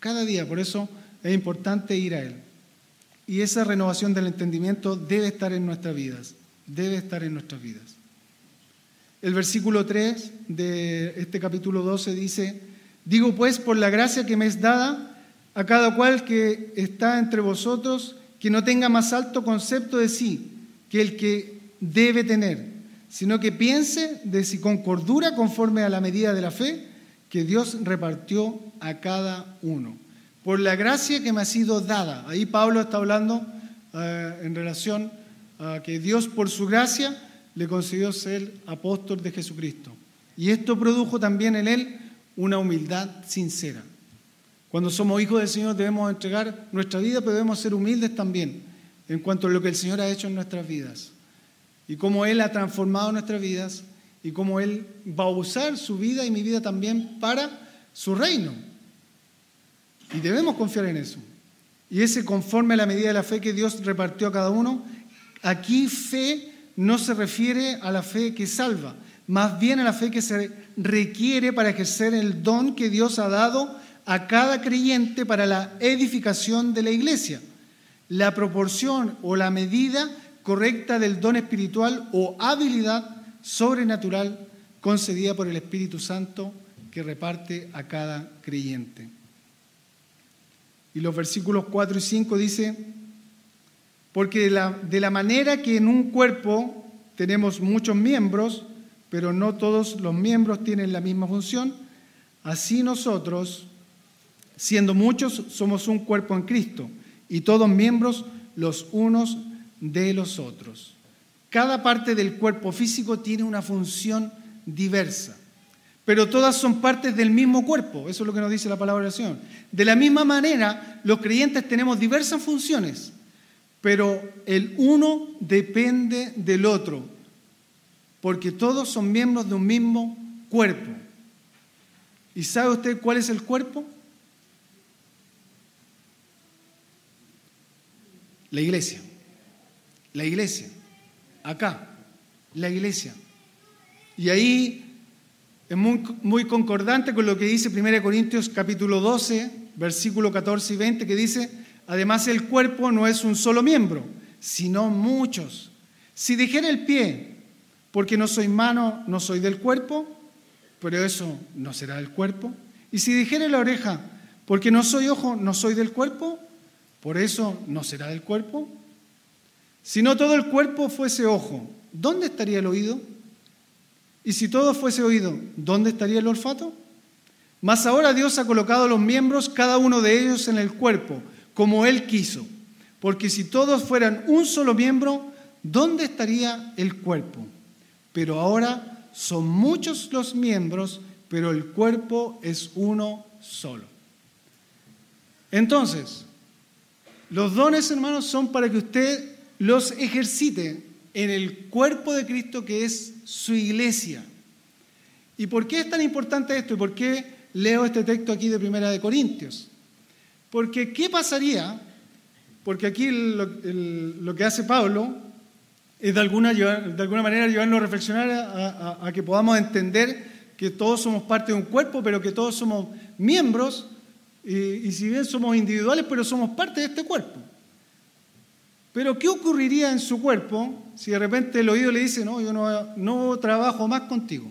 [0.00, 0.88] cada día, por eso
[1.22, 2.34] es importante ir a Él.
[3.26, 6.34] Y esa renovación del entendimiento debe estar en nuestras vidas,
[6.66, 7.94] debe estar en nuestras vidas.
[9.22, 12.60] El versículo 3 de este capítulo 12 dice,
[13.04, 15.16] digo pues por la gracia que me es dada
[15.54, 20.48] a cada cual que está entre vosotros, que no tenga más alto concepto de sí
[20.92, 22.71] que el que debe tener,
[23.12, 26.86] sino que piense de si con cordura conforme a la medida de la fe
[27.28, 29.98] que Dios repartió a cada uno.
[30.42, 32.24] Por la gracia que me ha sido dada.
[32.26, 33.46] Ahí Pablo está hablando
[33.92, 35.12] eh, en relación
[35.58, 37.14] a que Dios por su gracia
[37.54, 39.92] le concedió ser apóstol de Jesucristo.
[40.34, 41.98] Y esto produjo también en él
[42.34, 43.82] una humildad sincera.
[44.70, 48.62] Cuando somos hijos del Señor debemos entregar nuestra vida, pero debemos ser humildes también
[49.06, 51.12] en cuanto a lo que el Señor ha hecho en nuestras vidas
[51.92, 53.82] y cómo Él ha transformado nuestras vidas
[54.22, 57.50] y cómo Él va a usar su vida y mi vida también para
[57.92, 58.50] su reino.
[60.14, 61.18] Y debemos confiar en eso.
[61.90, 64.82] Y ese conforme a la medida de la fe que Dios repartió a cada uno,
[65.42, 68.94] aquí fe no se refiere a la fe que salva,
[69.26, 73.28] más bien a la fe que se requiere para ejercer el don que Dios ha
[73.28, 77.42] dado a cada creyente para la edificación de la iglesia.
[78.08, 80.08] La proporción o la medida
[80.42, 84.48] correcta del don espiritual o habilidad sobrenatural
[84.80, 86.52] concedida por el Espíritu Santo
[86.90, 89.08] que reparte a cada creyente.
[90.94, 92.76] Y los versículos 4 y 5 dice,
[94.12, 98.64] porque de la, de la manera que en un cuerpo tenemos muchos miembros,
[99.08, 101.74] pero no todos los miembros tienen la misma función,
[102.42, 103.66] así nosotros,
[104.56, 106.90] siendo muchos, somos un cuerpo en Cristo
[107.28, 108.26] y todos miembros
[108.56, 109.38] los unos
[109.82, 110.94] de los otros.
[111.50, 114.32] Cada parte del cuerpo físico tiene una función
[114.64, 115.36] diversa,
[116.04, 119.10] pero todas son partes del mismo cuerpo, eso es lo que nos dice la palabra
[119.10, 119.36] Señor.
[119.70, 123.12] De la misma manera, los creyentes tenemos diversas funciones,
[123.80, 127.04] pero el uno depende del otro,
[128.20, 130.16] porque todos son miembros de un mismo
[130.48, 130.92] cuerpo.
[132.36, 133.84] ¿Y sabe usted cuál es el cuerpo?
[138.50, 139.02] La iglesia.
[140.12, 140.68] La iglesia.
[141.42, 141.88] Acá.
[142.54, 143.14] La iglesia.
[144.16, 144.84] Y ahí
[145.68, 150.76] es muy, muy concordante con lo que dice 1 Corintios capítulo 12, versículo 14 y
[150.76, 151.50] 20, que dice,
[151.86, 154.04] además el cuerpo no es un solo miembro,
[154.38, 155.70] sino muchos.
[156.14, 157.36] Si dijera el pie,
[157.90, 160.06] porque no soy mano, no soy del cuerpo,
[160.80, 162.52] pero eso no será del cuerpo.
[162.90, 164.00] Y si dijera la oreja,
[164.46, 166.38] porque no soy ojo, no soy del cuerpo,
[167.00, 168.68] por eso no será del cuerpo.
[169.82, 173.00] Si no todo el cuerpo fuese ojo, ¿dónde estaría el oído?
[174.24, 176.72] Y si todo fuese oído, ¿dónde estaría el olfato?
[177.60, 181.20] Mas ahora Dios ha colocado los miembros, cada uno de ellos, en el cuerpo,
[181.54, 182.46] como Él quiso.
[183.00, 187.44] Porque si todos fueran un solo miembro, ¿dónde estaría el cuerpo?
[188.12, 193.84] Pero ahora son muchos los miembros, pero el cuerpo es uno solo.
[195.50, 196.24] Entonces,
[197.30, 199.31] los dones, hermanos, son para que usted
[199.62, 200.82] los ejercite
[201.14, 204.24] en el cuerpo de Cristo que es su iglesia.
[205.36, 206.74] ¿Y por qué es tan importante esto?
[206.74, 209.68] ¿Y por qué leo este texto aquí de Primera de Corintios?
[210.50, 211.80] Porque ¿qué pasaría?
[212.64, 215.16] Porque aquí lo, que hace Pablo
[216.00, 220.70] es de alguna, de alguna manera llevarnos a reflexionar a, a que podamos entender que
[220.70, 223.86] todos somos parte de un cuerpo, pero que todos somos miembros
[224.42, 227.41] y, si bien somos individuales, pero somos parte de este cuerpo.
[228.92, 232.52] Pero ¿qué ocurriría en su cuerpo si de repente el oído le dice, no, yo
[232.52, 234.50] no, no trabajo más contigo?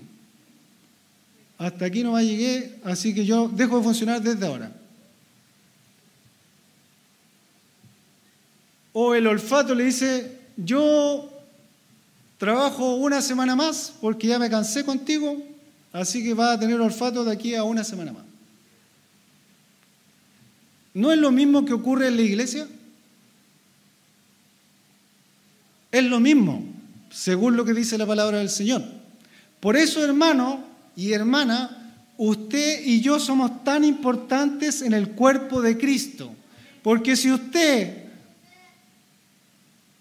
[1.59, 4.71] Hasta aquí no llegué, así que yo dejo de funcionar desde ahora.
[8.93, 11.29] O el olfato le dice, yo
[12.39, 15.37] trabajo una semana más porque ya me cansé contigo,
[15.93, 18.23] así que va a tener olfato de aquí a una semana más.
[20.95, 22.67] ¿No es lo mismo que ocurre en la iglesia?
[25.91, 26.63] Es lo mismo,
[27.09, 28.83] según lo que dice la palabra del Señor.
[29.59, 30.63] Por eso, hermano
[30.95, 36.33] y hermana, usted y yo somos tan importantes en el cuerpo de Cristo.
[36.81, 38.05] Porque si usted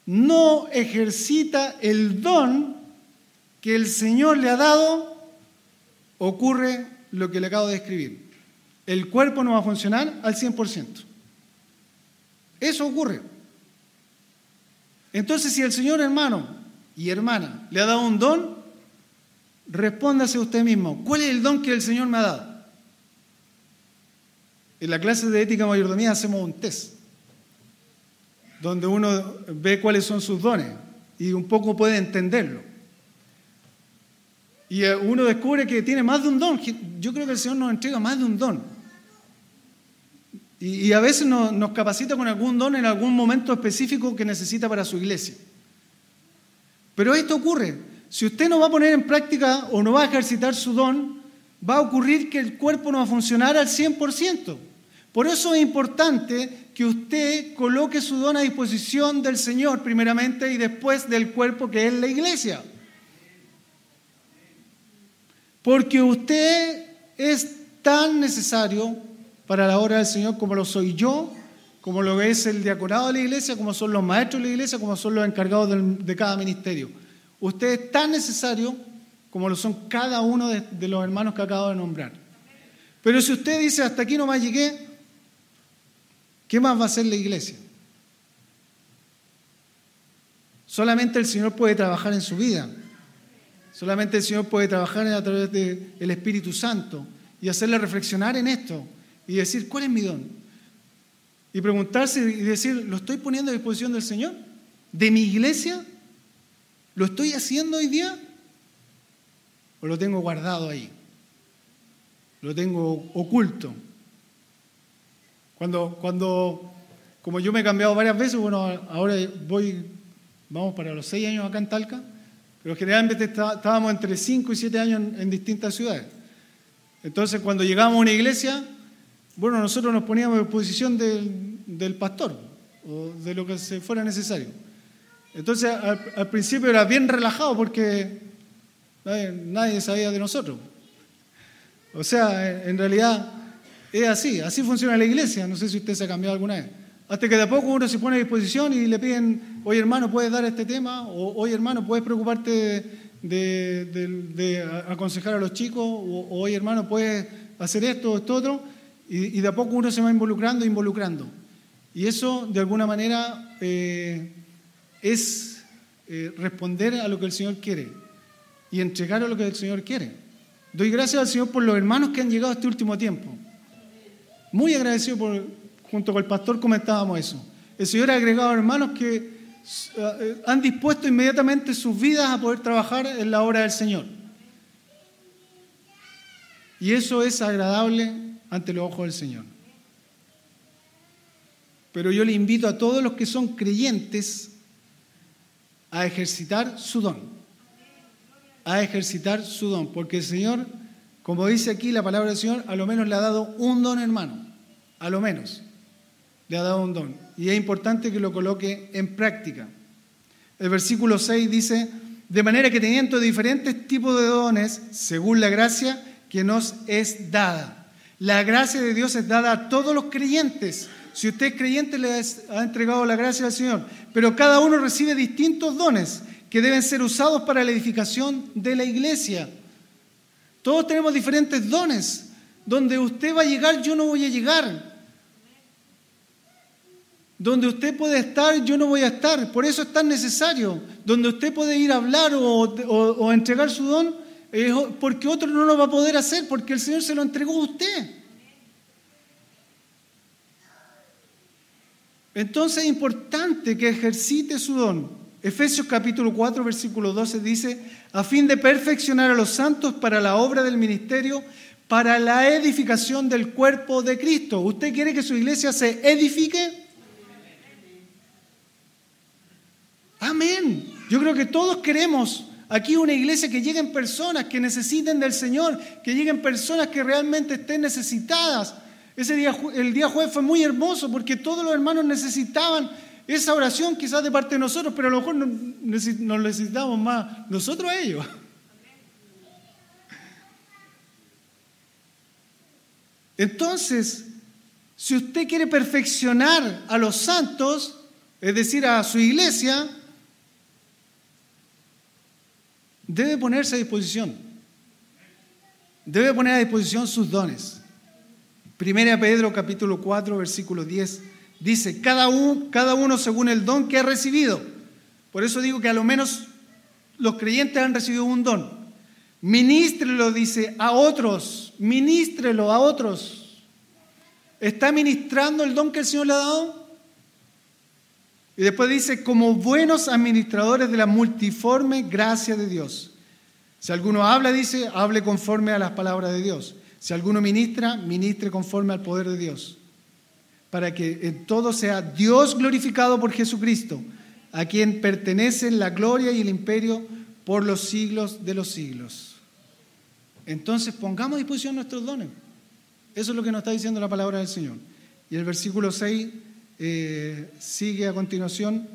[0.07, 2.77] no ejercita el don
[3.61, 5.17] que el Señor le ha dado,
[6.19, 8.31] ocurre lo que le acabo de escribir
[8.91, 11.05] el cuerpo no va a funcionar al 100%.
[12.59, 13.23] Eso ocurre.
[15.13, 16.47] Entonces, si el Señor hermano
[16.97, 18.57] y hermana le ha dado un don,
[19.67, 22.51] respóndase usted mismo, ¿cuál es el don que el Señor me ha dado?
[24.81, 26.95] En la clase de ética mayordomía hacemos un test,
[28.63, 30.73] donde uno ve cuáles son sus dones
[31.19, 32.63] y un poco puede entenderlo.
[34.71, 36.59] Y eh, uno descubre que tiene más de un don.
[37.01, 38.63] Yo creo que el Señor nos entrega más de un don.
[40.61, 44.85] Y, a veces nos, capacita con algún don en algún momento específico que necesita para
[44.85, 45.35] su iglesia.
[46.95, 47.79] Pero esto ocurre.
[48.11, 51.23] Si usted no va a poner en práctica o no va a ejercitar su don,
[51.69, 54.59] va a ocurrir que el cuerpo no va a funcionar al 100%.
[55.13, 60.59] Por eso es importante que usted coloque su don a disposición del Señor primeramente y
[60.59, 62.63] después del cuerpo que es la iglesia.
[65.63, 69.10] Porque usted es tan necesario
[69.51, 71.35] para la obra del Señor como lo soy yo,
[71.81, 74.79] como lo es el diaconado de la iglesia, como son los maestros de la iglesia,
[74.79, 75.69] como son los encargados
[76.07, 76.89] de cada ministerio.
[77.41, 78.77] Usted es tan necesario
[79.29, 82.13] como lo son cada uno de, los hermanos que acabo de nombrar.
[83.03, 84.87] Pero si usted dice, hasta aquí no más llegué,
[86.47, 87.57] ¿qué más va a hacer la iglesia?
[90.65, 92.71] Solamente el Señor puede trabajar en su vida.
[93.73, 97.05] Solamente el Señor puede trabajar a través del Espíritu Santo
[97.43, 98.87] y hacerle reflexionar en esto
[99.27, 100.23] y decir, ¿cuál es mi don?
[101.53, 104.35] Y preguntarse y decir, ¿lo estoy poniendo a disposición del Señor?
[104.93, 105.85] ¿De mi iglesia?
[106.95, 108.19] ¿Lo estoy haciendo hoy día?
[109.81, 110.91] ¿O lo tengo guardado ahí?
[112.43, 113.75] Lo tengo oculto.
[115.57, 116.73] Cuando, cuando,
[117.21, 119.15] como yo me he cambiado varias veces, bueno, ahora
[119.47, 119.85] voy,
[120.49, 122.03] vamos para los seis años acá en Talca,
[122.63, 126.05] pero generalmente estábamos entre cinco y siete años en, distintas ciudades.
[127.03, 128.65] Entonces, cuando llegamos a una iglesia,
[129.41, 132.39] bueno, nosotros nos poníamos a disposición del, del pastor
[132.87, 134.49] o de lo que se fuera necesario.
[135.33, 138.21] Entonces, al, principio era bien relajado porque
[139.03, 140.59] nadie, sabía de nosotros.
[141.95, 143.33] O sea, en realidad
[143.91, 145.47] es así, así funciona la iglesia.
[145.47, 146.67] No sé si usted se ha cambiado alguna vez.
[147.09, 150.11] Hasta que de a poco uno se pone a disposición y le piden, oye hermano,
[150.11, 151.09] ¿puedes dar este tema?
[151.09, 152.85] O oye hermano, ¿puedes preocuparte
[153.23, 155.83] de, aconsejar a los chicos?
[155.83, 157.27] O oye hermano, ¿puedes
[157.59, 158.80] hacer esto o esto otro?
[159.13, 161.27] Y, de a poco uno se va involucrando, involucrando.
[161.93, 164.33] Y eso, de alguna manera, eh,
[165.03, 165.65] es
[166.07, 167.89] eh, responder a lo que el Señor quiere
[168.71, 170.13] y entregar a lo que el Señor quiere.
[170.73, 173.37] Doy gracias al Señor por los hermanos que han llegado este último tiempo.
[174.53, 175.17] Muy agradecido
[175.91, 177.45] junto con el pastor comentábamos eso.
[177.79, 179.17] El Señor ha agregado hermanos que
[179.97, 184.05] eh, han dispuesto inmediatamente sus vidas a poder trabajar en la obra del Señor.
[186.79, 189.45] Y eso es agradable ante los ojos del Señor.
[191.93, 194.53] Pero yo le invito a todos los que son creyentes
[195.91, 197.19] a ejercitar su don.
[198.65, 199.93] A ejercitar su don.
[199.93, 200.67] Porque el Señor,
[201.23, 203.99] como dice aquí la palabra del Señor, a lo menos le ha dado un don,
[203.99, 204.47] hermano.
[204.99, 205.63] A lo menos
[206.49, 207.17] le ha dado un don.
[207.37, 209.69] Y es importante que lo coloque en práctica.
[210.59, 211.89] El versículo 6 dice,
[212.29, 217.80] de manera que teniendo diferentes tipos de dones, según la gracia que nos es dada.
[218.21, 222.23] La gracia de Dios es dada a todos los creyentes si usted es creyente, le
[222.51, 223.85] ha entregado la gracia al Señor.
[224.13, 228.85] Pero cada uno recibe distintos dones que deben ser usados para la edificación de la
[228.85, 229.49] iglesia.
[230.63, 232.27] Todos tenemos diferentes dones.
[232.67, 234.91] Donde usted va a llegar, yo no voy a llegar.
[237.39, 239.51] Donde usted puede estar, yo no voy a estar.
[239.51, 240.81] Por eso es tan necesario.
[241.05, 244.15] Donde usted puede ir a hablar o, entregar su don,
[244.99, 247.65] porque otro no lo va a poder hacer, porque el Señor se lo entregó a
[247.65, 248.11] usted.
[252.35, 255.21] Entonces es importante que ejercite su don.
[255.43, 257.81] Efesios capítulo 4, versículo 12 dice,
[258.13, 261.43] a fin de perfeccionar a los santos para la obra del ministerio,
[261.89, 264.61] para la edificación del cuerpo de Cristo.
[264.61, 266.85] ¿Usted quiere que su iglesia se edifique?
[270.21, 270.93] Amén.
[271.09, 275.79] Yo creo que todos queremos aquí una iglesia que lleguen personas que necesiten del Señor,
[276.03, 278.75] que lleguen personas que realmente estén necesitadas
[279.21, 282.91] ese día, el día jueves fue muy hermoso porque todos los hermanos necesitaban
[283.27, 286.07] esa oración quizás de parte de nosotros, pero a lo mejor nos
[286.41, 288.27] necesitamos más nosotros a ellos.
[293.37, 294.27] Entonces,
[294.97, 298.01] si usted quiere perfeccionar a los santos,
[298.41, 299.87] es decir, a su iglesia,
[303.15, 304.35] debe ponerse a disposición.
[306.05, 307.81] Debe poner a disposición sus dones.
[308.77, 311.23] Primera Pedro capítulo 4, versículo 10,
[311.61, 314.61] dice, cada uno, cada uno según el don que ha recibido.
[315.33, 316.47] Por eso digo que a lo menos
[317.19, 318.81] los creyentes han recibido un don.
[319.43, 321.75] Ministrelo, dice, a otros.
[321.79, 323.65] Ministrelo a otros.
[324.61, 326.80] ¿Está ministrando el don que el Señor le ha dado?
[328.61, 333.13] Y después dice, como buenos administradores de la multiforme gracia de Dios.
[333.79, 336.75] Si alguno habla, dice, hable conforme a las palabras de Dios.
[336.99, 339.79] Si alguno ministra, ministre conforme al poder de Dios,
[340.69, 344.03] para que en todo sea Dios glorificado por Jesucristo,
[344.53, 347.03] a quien pertenecen la gloria y el imperio
[347.47, 349.37] por los siglos de los siglos.
[350.45, 352.29] Entonces pongamos a disposición nuestros dones.
[353.15, 354.77] Eso es lo que nos está diciendo la palabra del Señor.
[355.31, 356.29] Y el versículo 6
[356.83, 358.89] eh, sigue a continuación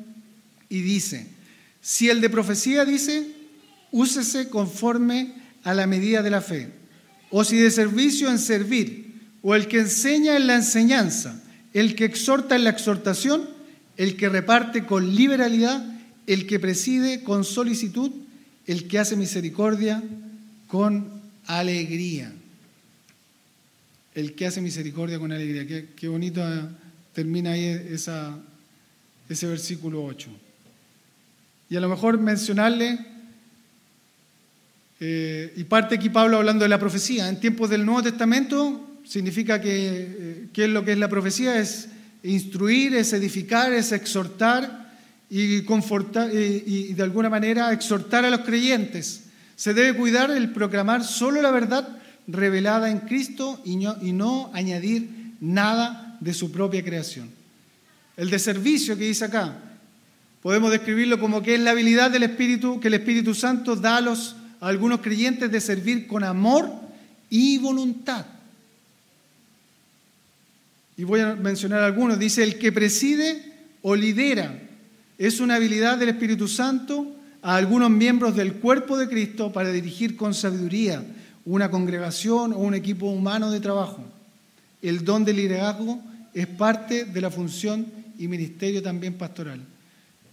[0.68, 1.28] y dice,
[1.80, 3.28] si el de profecía dice,
[3.92, 6.72] úsese conforme a la medida de la fe,
[7.30, 11.40] o si de servicio en servir, o el que enseña en la enseñanza,
[11.72, 13.48] el que exhorta en la exhortación,
[13.96, 15.84] el que reparte con liberalidad,
[16.26, 18.10] el que preside con solicitud,
[18.66, 20.02] el que hace misericordia
[20.66, 22.32] con alegría.
[24.14, 25.66] El que hace misericordia con alegría.
[25.94, 26.08] Qué,
[26.40, 26.68] ah,
[27.16, 27.64] termina ahí
[29.26, 30.28] ese versículo 8.
[31.70, 32.98] Y a lo mejor mencionarle,
[35.00, 39.62] eh, y parte aquí Pablo hablando de la profecía, en tiempos del Nuevo Testamento significa
[39.62, 41.58] que, eh, ¿qué es lo que es la profecía?
[41.58, 41.88] Es
[42.22, 44.92] instruir, es edificar, es exhortar
[45.30, 49.22] y, confortar, y, de alguna manera exhortar a los creyentes.
[49.56, 51.96] Se debe cuidar el proclamar solo la verdad
[52.26, 55.08] revelada en Cristo y y no añadir
[55.40, 57.30] nada de su propia creación.
[58.18, 59.56] El de servicio que dice acá,
[60.46, 64.00] Podemos describirlo como que es la habilidad del Espíritu que el Espíritu Santo da a,
[64.00, 66.70] los, a algunos creyentes de servir con amor
[67.28, 68.24] y voluntad.
[70.96, 72.20] Y voy a mencionar algunos.
[72.20, 73.42] Dice, el que preside
[73.82, 74.56] o lidera
[75.18, 77.12] es una habilidad del Espíritu Santo
[77.42, 81.04] a algunos miembros del cuerpo de Cristo para dirigir con sabiduría
[81.44, 84.04] una congregación o un equipo humano de trabajo.
[84.80, 86.00] El don del liderazgo
[86.40, 87.86] es parte de la función
[88.18, 89.60] y ministerio también pastoral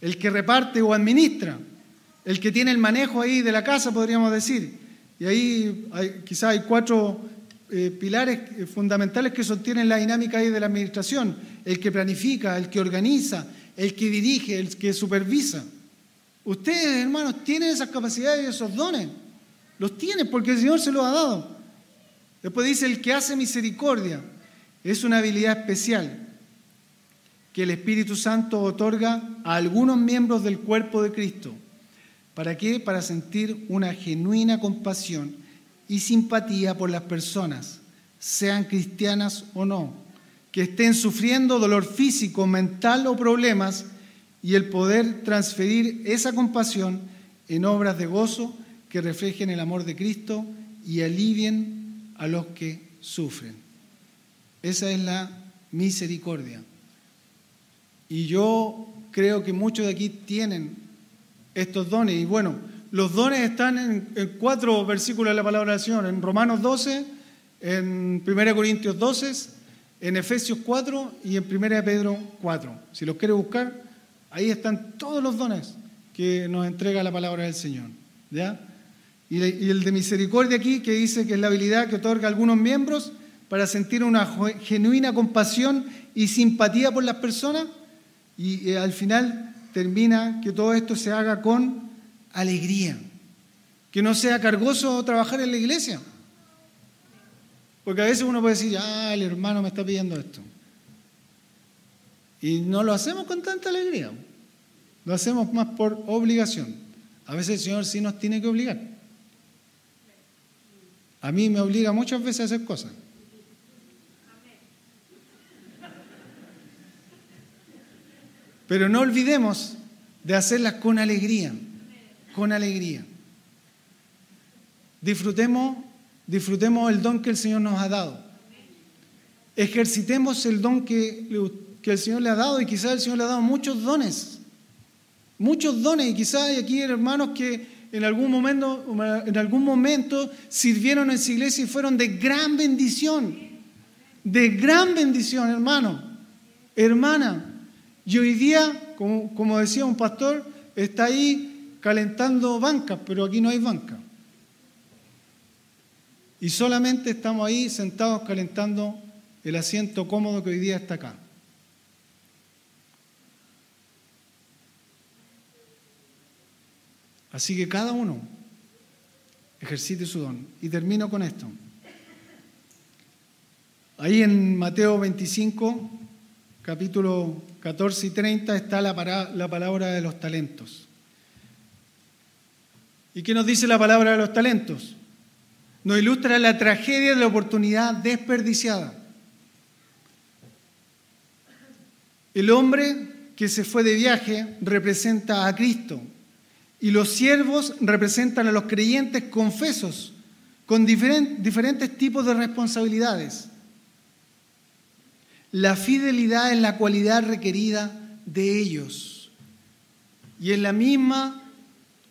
[0.03, 1.57] el que reparte o administra,
[2.25, 4.77] el que tiene el manejo ahí de la casa, podríamos decir.
[5.17, 5.87] Y ahí
[6.25, 7.21] quizás hay cuatro
[7.71, 11.37] eh, pilares eh, fundamentales que sostienen la dinámica ahí de la administración.
[11.63, 13.47] El que planifica, el que organiza,
[13.77, 15.63] el que dirige, el que supervisa.
[16.43, 19.07] Ustedes, hermanos, tienen esas capacidades y esos dones.
[19.79, 21.57] Los tienen porque el Señor se los ha dado.
[22.41, 24.19] Después dice el que hace misericordia.
[24.83, 26.27] Es una habilidad especial
[27.53, 31.53] que el Espíritu Santo otorga a algunos miembros del cuerpo de Cristo.
[32.33, 32.79] ¿Para qué?
[32.79, 35.35] Para sentir una genuina compasión
[35.87, 37.79] y simpatía por las personas,
[38.17, 39.93] sean cristianas o no,
[40.51, 43.85] que estén sufriendo dolor físico, mental o problemas,
[44.41, 47.01] y el poder transferir esa compasión
[47.47, 48.57] en obras de gozo
[48.89, 50.45] que reflejen el amor de Cristo
[50.85, 53.62] y alivien a los que sufren.
[54.63, 55.29] Esa es la
[55.71, 56.63] misericordia.
[58.07, 60.75] Y yo creo que muchos de aquí tienen
[61.53, 62.15] estos dones.
[62.15, 62.55] Y bueno,
[62.91, 67.05] los dones están en, cuatro versículos de la palabra del Señor, en Romanos 12,
[67.59, 69.33] en 1 Corintios 12,
[69.99, 72.79] en Efesios 4 y en 1 Pedro 4.
[72.93, 73.83] Si los quiere buscar,
[74.31, 75.75] ahí están todos los dones
[76.13, 77.89] que nos entrega la palabra del Señor.
[78.31, 78.59] ¿ya?
[79.29, 82.55] Y el de misericordia aquí, que dice que es la habilidad que otorga a algunos
[82.55, 83.11] miembros
[83.49, 84.25] para sentir una
[84.61, 85.85] genuina compasión
[86.15, 87.65] y simpatía por las personas
[88.37, 91.89] y eh, al final termina que todo esto se haga con
[92.31, 92.97] alegría,
[93.91, 95.99] que no sea cargoso trabajar en la iglesia.
[97.83, 100.39] Porque a veces uno puede decir, ah, el hermano me está pidiendo esto.
[102.41, 104.11] Y no lo hacemos con tanta alegría,
[105.05, 106.75] lo hacemos más por obligación.
[107.25, 108.79] A veces el Señor sí nos tiene que obligar.
[111.21, 112.91] A mí me obliga muchas veces a hacer cosas.
[118.67, 119.73] Pero no olvidemos
[120.23, 121.53] de hacerlas con alegría,
[122.33, 123.05] con alegría.
[125.01, 125.77] Disfrutemos,
[126.25, 128.23] disfrutemos el don que el Señor nos ha dado.
[129.55, 131.27] Ejercitemos el don que,
[131.83, 134.39] el Señor le ha dado y quizás el Señor le ha dado muchos dones.
[135.37, 141.11] Muchos dones y quizás hay aquí hermanos que en algún momento, en algún momento sirvieron
[141.11, 143.35] en su iglesia y fueron de gran bendición.
[144.23, 146.01] De gran bendición, hermano.
[146.75, 147.52] Hermana,
[148.05, 150.45] y hoy día, como, decía un pastor,
[150.75, 153.97] está ahí calentando bancas, pero aquí no hay banca.
[156.41, 159.01] Y solamente estamos ahí sentados calentando
[159.43, 161.15] el asiento cómodo que hoy día está acá.
[167.31, 168.19] Así que cada uno
[169.61, 170.45] ejercite su don.
[170.61, 171.47] Y termino con esto.
[173.97, 175.89] Ahí en Mateo 25,
[176.63, 178.93] capítulo 14 y 30 está la,
[179.35, 180.87] la palabra de los talentos.
[183.13, 184.95] ¿Y qué nos dice la palabra de los talentos?
[185.83, 188.93] Nos ilustra la tragedia de la oportunidad desperdiciada.
[192.33, 196.01] El hombre que se fue de viaje representa a Cristo
[196.79, 200.13] y los siervos representan a los creyentes confesos
[200.65, 203.49] con diferentes tipos de responsabilidades.
[205.53, 207.91] La fidelidad es la cualidad requerida
[208.25, 209.29] de ellos.
[210.39, 211.43] Y es la misma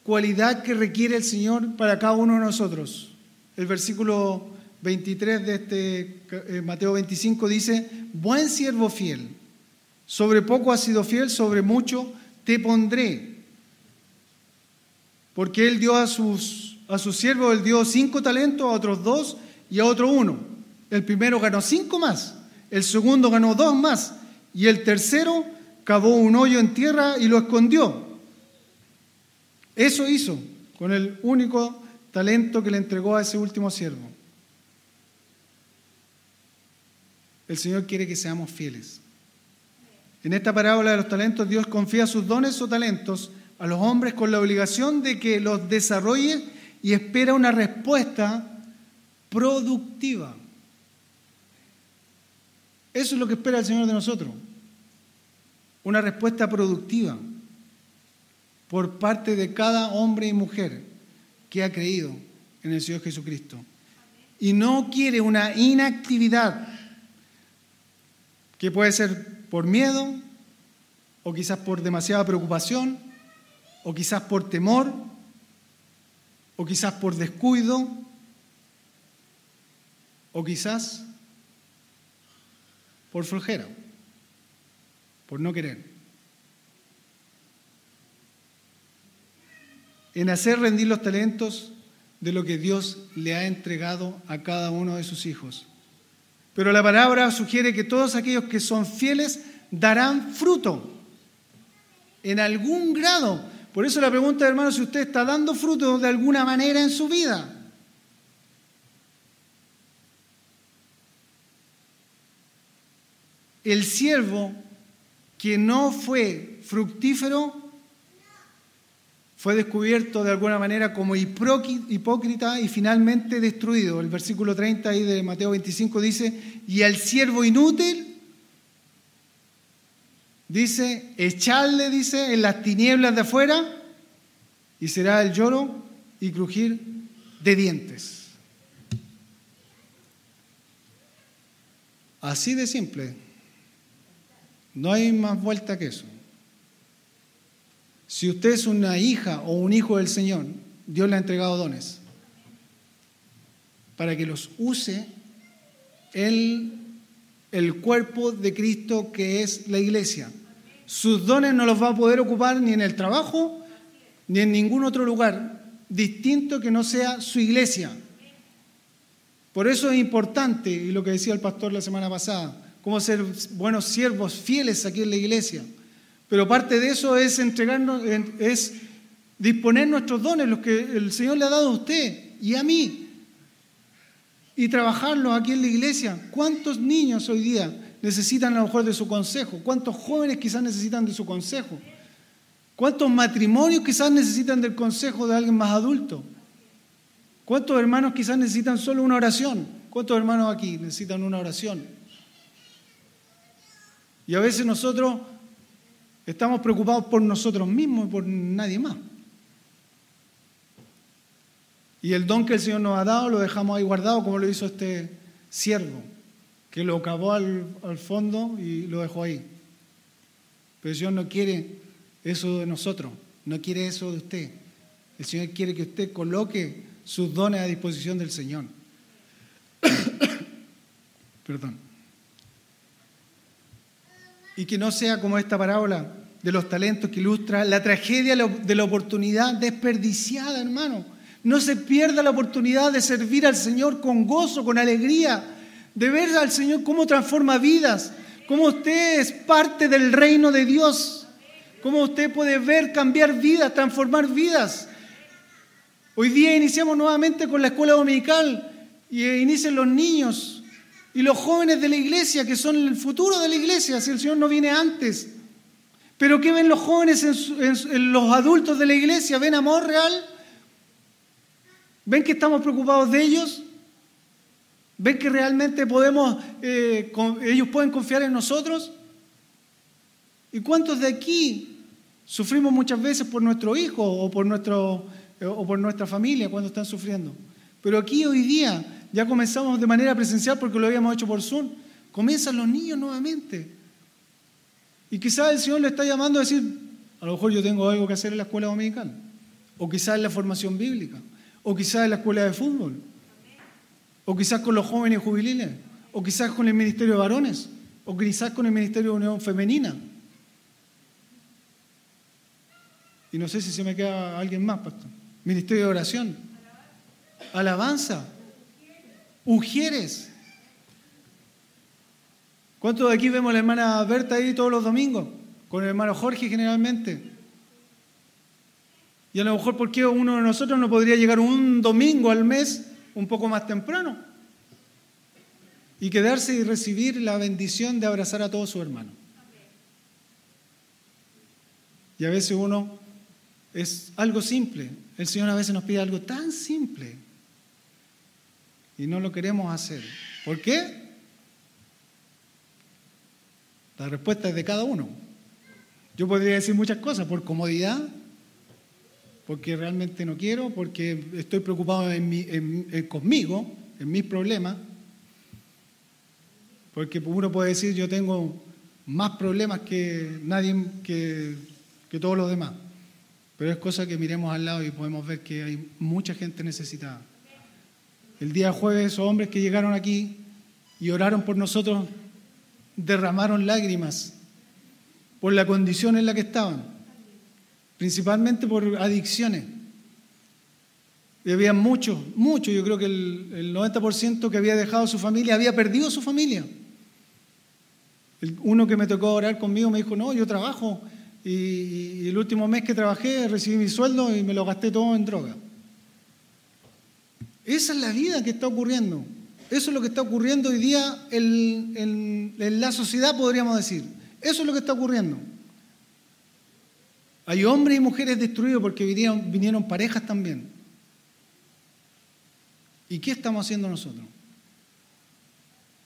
[0.04, 3.10] cualidad que requiere el Señor para cada uno de nosotros.
[3.56, 4.46] El versículo
[4.82, 9.30] 23 de este eh, Mateo 25 dice, buen siervo fiel,
[10.06, 12.12] sobre poco has sido fiel, sobre mucho
[12.44, 13.38] te pondré.
[15.34, 19.36] Porque él dio a sus, a sus siervos, él dio cinco talentos, a otros dos
[19.68, 20.38] y a otro uno.
[20.90, 22.36] El primero ganó cinco más,
[22.72, 24.14] el segundo ganó dos más
[24.54, 25.44] y el tercero
[25.84, 28.18] cavó un hoyo en tierra y lo escondió.
[29.76, 30.38] Eso hizo
[30.78, 34.08] con el único talento que le entregó a ese último siervo.
[37.46, 39.00] El Señor quiere que seamos fieles.
[40.24, 44.14] En esta parábola de los talentos, Dios confía sus dones o talentos a los hombres
[44.14, 46.42] con la obligación de que los desarrolle
[46.82, 48.64] y espera una respuesta
[49.28, 50.36] productiva.
[52.94, 54.30] Eso es lo que espera el Señor de nosotros.
[55.84, 57.18] Una respuesta productiva
[58.68, 60.82] por parte de cada hombre y mujer
[61.50, 62.14] que ha creído
[62.62, 63.58] en el Señor Jesucristo.
[64.38, 66.68] Y no quiere una inactividad
[68.58, 70.14] que puede ser por miedo,
[71.24, 72.98] o quizás por demasiada preocupación,
[73.84, 74.92] o quizás por temor,
[76.56, 77.88] o quizás por descuido,
[80.32, 81.04] o quizás
[83.12, 83.68] por flojera,
[85.26, 85.84] por no querer.
[90.14, 91.72] En hacer rendir los talentos
[92.20, 95.66] de lo que Dios le ha entregado a cada uno de sus hijos.
[96.54, 99.40] Pero la palabra sugiere que todos aquellos que son fieles
[99.70, 100.90] darán fruto
[102.22, 103.42] en algún grado.
[103.72, 107.08] Por eso la pregunta, hermano, si usted está dando fruto de alguna manera en su
[107.08, 107.61] vida.
[113.64, 114.52] El siervo
[115.38, 117.62] que no fue fructífero
[119.42, 124.00] fue descubierto de alguna manera como hipócrita y finalmente destruido.
[124.00, 128.18] El versículo 30 ahí de Mateo 25 dice, y al siervo inútil,
[130.46, 133.82] dice, echarle, dice, en las tinieblas de afuera,
[134.78, 135.74] y será el lloro
[136.20, 136.78] y crujir
[137.42, 138.28] de dientes.
[142.20, 143.31] Así de simple.
[144.74, 146.04] No hay más vuelta que eso.
[148.06, 150.46] Si usted es una hija o un hijo del Señor,
[150.86, 151.98] Dios le ha entregado dones
[153.96, 155.06] para que los use
[156.12, 156.72] el,
[157.52, 160.30] el cuerpo de Cristo que es la iglesia.
[160.86, 163.64] Sus dones no los va a poder ocupar ni en el trabajo
[164.28, 167.90] ni en ningún otro lugar distinto que no sea su iglesia.
[169.52, 173.24] Por eso es importante, y lo que decía el pastor la semana pasada, cómo ser
[173.52, 175.62] buenos siervos fieles aquí en la iglesia.
[176.28, 178.02] Pero parte de eso es entregarnos,
[178.38, 178.74] es
[179.38, 183.08] disponer nuestros dones, los que el Señor le ha dado a usted y a mí,
[184.56, 186.28] y trabajarlos aquí en la iglesia.
[186.30, 189.60] ¿Cuántos niños hoy día necesitan a lo mejor de su consejo?
[189.62, 191.78] ¿Cuántos jóvenes quizás necesitan de su consejo?
[192.76, 196.24] ¿Cuántos matrimonios quizás necesitan del consejo de alguien más adulto?
[197.44, 199.66] ¿Cuántos hermanos quizás necesitan solo una oración?
[199.90, 201.82] ¿Cuántos hermanos aquí necesitan una oración?
[204.26, 205.20] Y a veces nosotros
[206.26, 208.96] Estamos preocupados por nosotros mismos y por nadie más.
[212.00, 214.48] Y el don que el Señor nos ha dado lo dejamos ahí guardado como lo
[214.48, 215.10] hizo este
[215.50, 216.02] siervo,
[216.70, 219.44] que lo cavó al, al fondo y lo dejó ahí.
[220.80, 221.78] Pero el Señor no quiere
[222.24, 223.12] eso de nosotros,
[223.44, 224.50] no quiere eso de usted.
[225.18, 228.64] El Señor quiere que usted coloque sus dones a disposición del Señor.
[231.46, 231.91] Perdón
[234.56, 238.74] y que no sea como esta parábola de los talentos que ilustra la tragedia de
[238.74, 241.04] la oportunidad desperdiciada, hermano.
[241.44, 245.42] No se pierda la oportunidad de servir al Señor con gozo, con alegría,
[245.94, 248.12] de ver al Señor cómo transforma vidas,
[248.46, 251.26] cómo usted es parte del reino de Dios,
[251.82, 254.88] cómo usted puede ver cambiar vidas, transformar vidas.
[256.14, 258.70] Hoy día iniciamos nuevamente con la escuela dominical
[259.10, 260.61] y inician los niños
[261.14, 264.18] y los jóvenes de la iglesia, que son el futuro de la iglesia, si el
[264.18, 265.28] Señor no viene antes.
[266.16, 269.38] Pero ¿qué ven los jóvenes en, los adultos de la iglesia?
[269.38, 270.12] ¿Ven amor real?
[272.04, 273.62] ¿Ven que estamos preocupados de ellos?
[274.96, 278.92] ¿Ven que realmente podemos, eh, ellos pueden confiar en nosotros?
[280.52, 281.78] ¿Y cuántos de aquí
[282.24, 285.06] sufrimos muchas veces por nuestro hijo o por, nuestro,
[285.40, 287.34] eh, o por nuestra familia cuando están sufriendo?
[287.82, 291.70] Pero aquí hoy día ya comenzamos de manera presencial porque lo habíamos hecho por Zoom,
[292.12, 293.68] Comienzan los niños nuevamente.
[295.10, 296.62] Y quizás el Señor le está llamando a decir,
[297.20, 299.10] a lo mejor yo tengo algo que hacer en la escuela dominical,
[299.78, 301.18] o quizás en la formación bíblica,
[301.62, 303.00] o quizás en la escuela de fútbol,
[304.26, 305.70] o quizás con los jóvenes juveniles,
[306.12, 307.70] o quizás con el ministerio de varones,
[308.04, 309.96] o quizás con el ministerio de unión femenina.
[313.32, 315.08] Y no sé si se me queda alguien más, pastor.
[315.44, 316.36] Ministerio de oración.
[317.54, 318.26] Alabanza.
[319.44, 320.30] Ujieres.
[322.78, 325.28] ¿Cuántos de aquí vemos a la hermana Berta ahí todos los domingos?
[325.68, 327.22] Con el hermano Jorge generalmente.
[329.32, 332.44] Y a lo mejor, ¿por qué uno de nosotros no podría llegar un domingo al
[332.44, 334.18] mes un poco más temprano?
[336.00, 339.14] Y quedarse y recibir la bendición de abrazar a todos sus hermanos.
[342.18, 342.98] Y a veces uno
[343.72, 344.90] es algo simple.
[345.16, 347.16] El Señor a veces nos pide algo tan simple
[348.98, 350.02] y no lo queremos hacer.
[350.44, 351.02] ¿Por qué?
[353.98, 355.08] La respuesta es de cada uno.
[356.16, 358.00] Yo podría decir muchas cosas, por comodidad,
[359.46, 364.76] porque realmente no quiero, porque estoy preocupado en conmigo, en mis problemas,
[366.94, 368.62] porque uno puede decir yo tengo
[369.06, 371.54] más problemas que nadie, que,
[372.10, 372.72] que todos los demás.
[373.56, 377.22] Pero es cosa que miremos al lado y podemos ver que hay mucha gente necesitada.
[378.42, 380.34] El día jueves, esos hombres que llegaron aquí
[380.98, 382.08] y oraron por nosotros
[382.96, 384.34] derramaron lágrimas
[385.40, 386.82] por la condición en la que estaban,
[387.98, 389.62] principalmente por adicciones.
[391.44, 395.76] Y había muchos, muchos, yo creo que el, 90% que había dejado su familia había
[395.76, 396.64] perdido su familia.
[398.62, 401.00] uno que me tocó orar conmigo me dijo, no, yo trabajo
[401.44, 405.24] y, el último mes que trabajé recibí mi sueldo y me lo gasté todo en
[405.24, 405.54] droga.
[407.64, 409.24] Esa es la vida que está ocurriendo.
[409.70, 414.04] Eso es lo que está ocurriendo hoy día en, la sociedad, podríamos decir.
[414.40, 415.38] Eso es lo que está ocurriendo.
[417.46, 420.68] Hay hombres y mujeres destruidos porque vinieron, vinieron parejas también.
[423.08, 424.24] ¿Y qué estamos haciendo nosotros?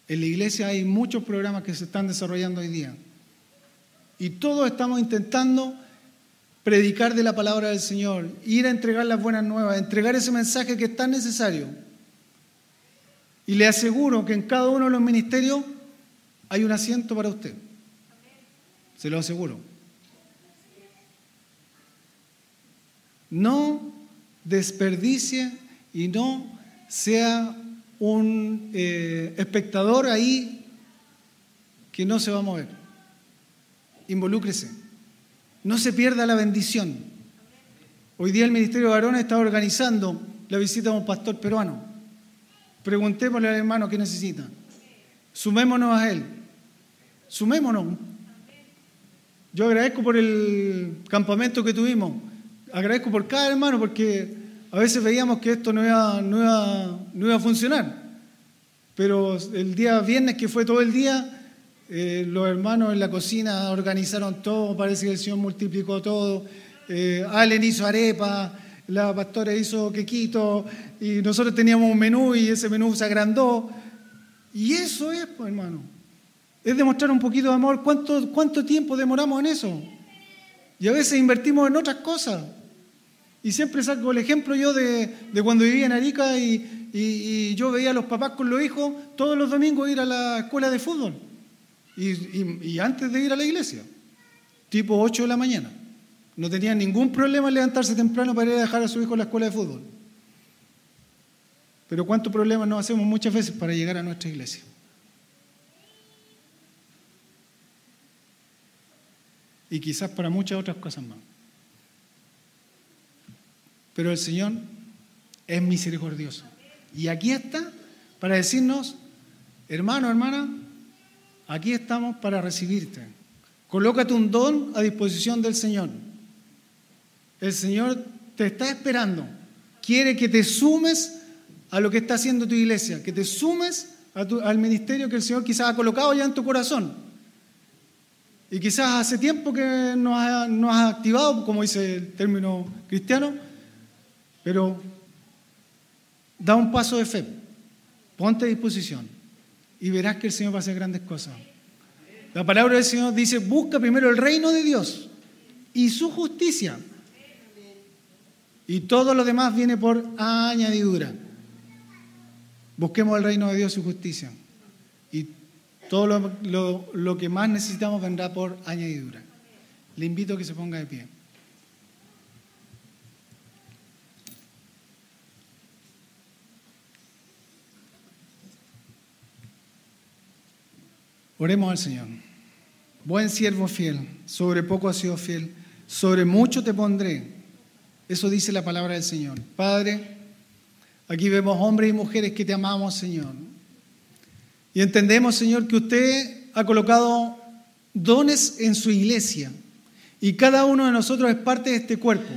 [0.09, 2.94] En la iglesia hay muchos programas que se están desarrollando hoy día.
[4.18, 5.74] Y todos estamos intentando
[6.66, 10.76] predicar de la palabra del Señor, ir a entregar las buenas nuevas, entregar ese mensaje
[10.76, 11.68] que es tan necesario.
[13.46, 15.60] Y le aseguro que en cada uno de los ministerios
[16.48, 17.54] hay un asiento para usted.
[18.96, 19.60] Se lo aseguro.
[23.30, 23.94] No
[24.42, 25.52] desperdicie
[25.94, 26.46] y no
[26.88, 27.56] sea
[28.00, 30.66] un eh, espectador ahí
[31.92, 32.86] que no se va a mover
[34.08, 34.86] involúcrese.
[35.66, 36.94] No se pierda la bendición.
[38.18, 41.82] Hoy día el Ministerio de Varones está organizando la visita de un pastor peruano.
[42.84, 44.44] Preguntémosle al hermano qué necesita.
[45.32, 46.22] Sumémonos a él.
[47.26, 47.98] Sumémonos.
[49.52, 52.12] Yo agradezco por el campamento que tuvimos.
[52.72, 54.36] Agradezco por cada hermano porque
[54.70, 58.04] a veces veíamos que esto no iba, no iba, no iba a funcionar.
[58.94, 61.36] Pero el día viernes, que fue todo el día,
[61.89, 66.45] eh, los hermanos en la cocina organizaron todo, parece que el Señor multiplicó todo.
[66.89, 68.53] Eh, Allen hizo arepa,
[68.89, 70.64] la pastora hizo quequito,
[71.01, 73.70] y nosotros teníamos un menú y ese menú se agrandó.
[74.53, 75.80] Y eso es, pues, hermano.
[76.64, 77.84] Es demostrar un poquito de amor.
[77.84, 79.82] ¿Cuánto, cuánto tiempo demoramos en eso?
[80.80, 82.43] Y a veces invertimos en otras cosas.
[83.45, 85.14] Y siempre saco el ejemplo yo de,
[85.45, 89.39] cuando vivía en Arica y, y, yo veía a los papás con los hijos todos
[89.39, 91.14] los domingos ir a la escuela de fútbol
[91.97, 93.82] y, antes de ir a la iglesia,
[94.68, 95.72] tipo 8 de la mañana.
[96.36, 99.16] No tenían ningún problema en levantarse temprano para ir a dejar a su hijo a
[99.16, 99.82] la escuela de fútbol.
[101.88, 104.62] Pero ¿cuántos problemas nos hacemos muchas veces para llegar a nuestra iglesia?
[109.70, 111.18] Y quizás para muchas otras cosas más.
[113.94, 114.53] Pero el Señor
[115.47, 116.44] es misericordioso.
[116.94, 117.72] Y aquí está
[118.20, 118.97] para decirnos,
[119.68, 120.49] hermano, hermana,
[121.49, 123.07] Aquí estamos para recibirte.
[123.68, 125.90] Colócate un don a disposición del Señor.
[127.40, 128.05] El Señor
[128.36, 129.26] te está esperando.
[129.80, 131.20] Quiere que te sumes
[131.70, 135.44] a lo que está haciendo tu iglesia, que te sumes al ministerio que el Señor
[135.44, 136.92] quizás ha colocado ya en tu corazón.
[138.51, 143.34] Y quizás hace tiempo que no has, no has activado, como dice el término cristiano,
[144.42, 144.80] pero
[146.38, 147.24] da un paso de fe,
[148.16, 149.15] ponte a disposición
[149.80, 151.34] y verás que el Señor va a hacer grandes cosas.
[152.34, 155.08] La palabra del Señor dice, busca primero el reino de Dios
[155.72, 156.78] y su justicia.
[158.66, 161.12] Y todo lo demás viene por añadidura.
[162.76, 164.30] Busquemos el reino de Dios y su justicia.
[165.12, 165.28] Y
[165.88, 169.22] Todo lo, lo- lo que más necesitamos vendrá por añadidura.
[169.96, 171.06] Le invito a que se ponga de pie.
[181.39, 182.07] Oremos al Señor.
[183.05, 185.53] Buen siervo fiel, sobre poco has sido fiel,
[185.87, 187.24] sobre mucho te pondré.
[188.09, 189.39] Eso dice la palabra del Señor.
[189.55, 190.16] Padre,
[191.09, 193.34] aquí vemos hombres y mujeres que te amamos, Señor.
[194.72, 197.39] Y entendemos, Señor, que usted ha colocado
[197.93, 199.53] dones en su iglesia
[200.20, 202.32] y cada uno de nosotros es parte de este cuerpo.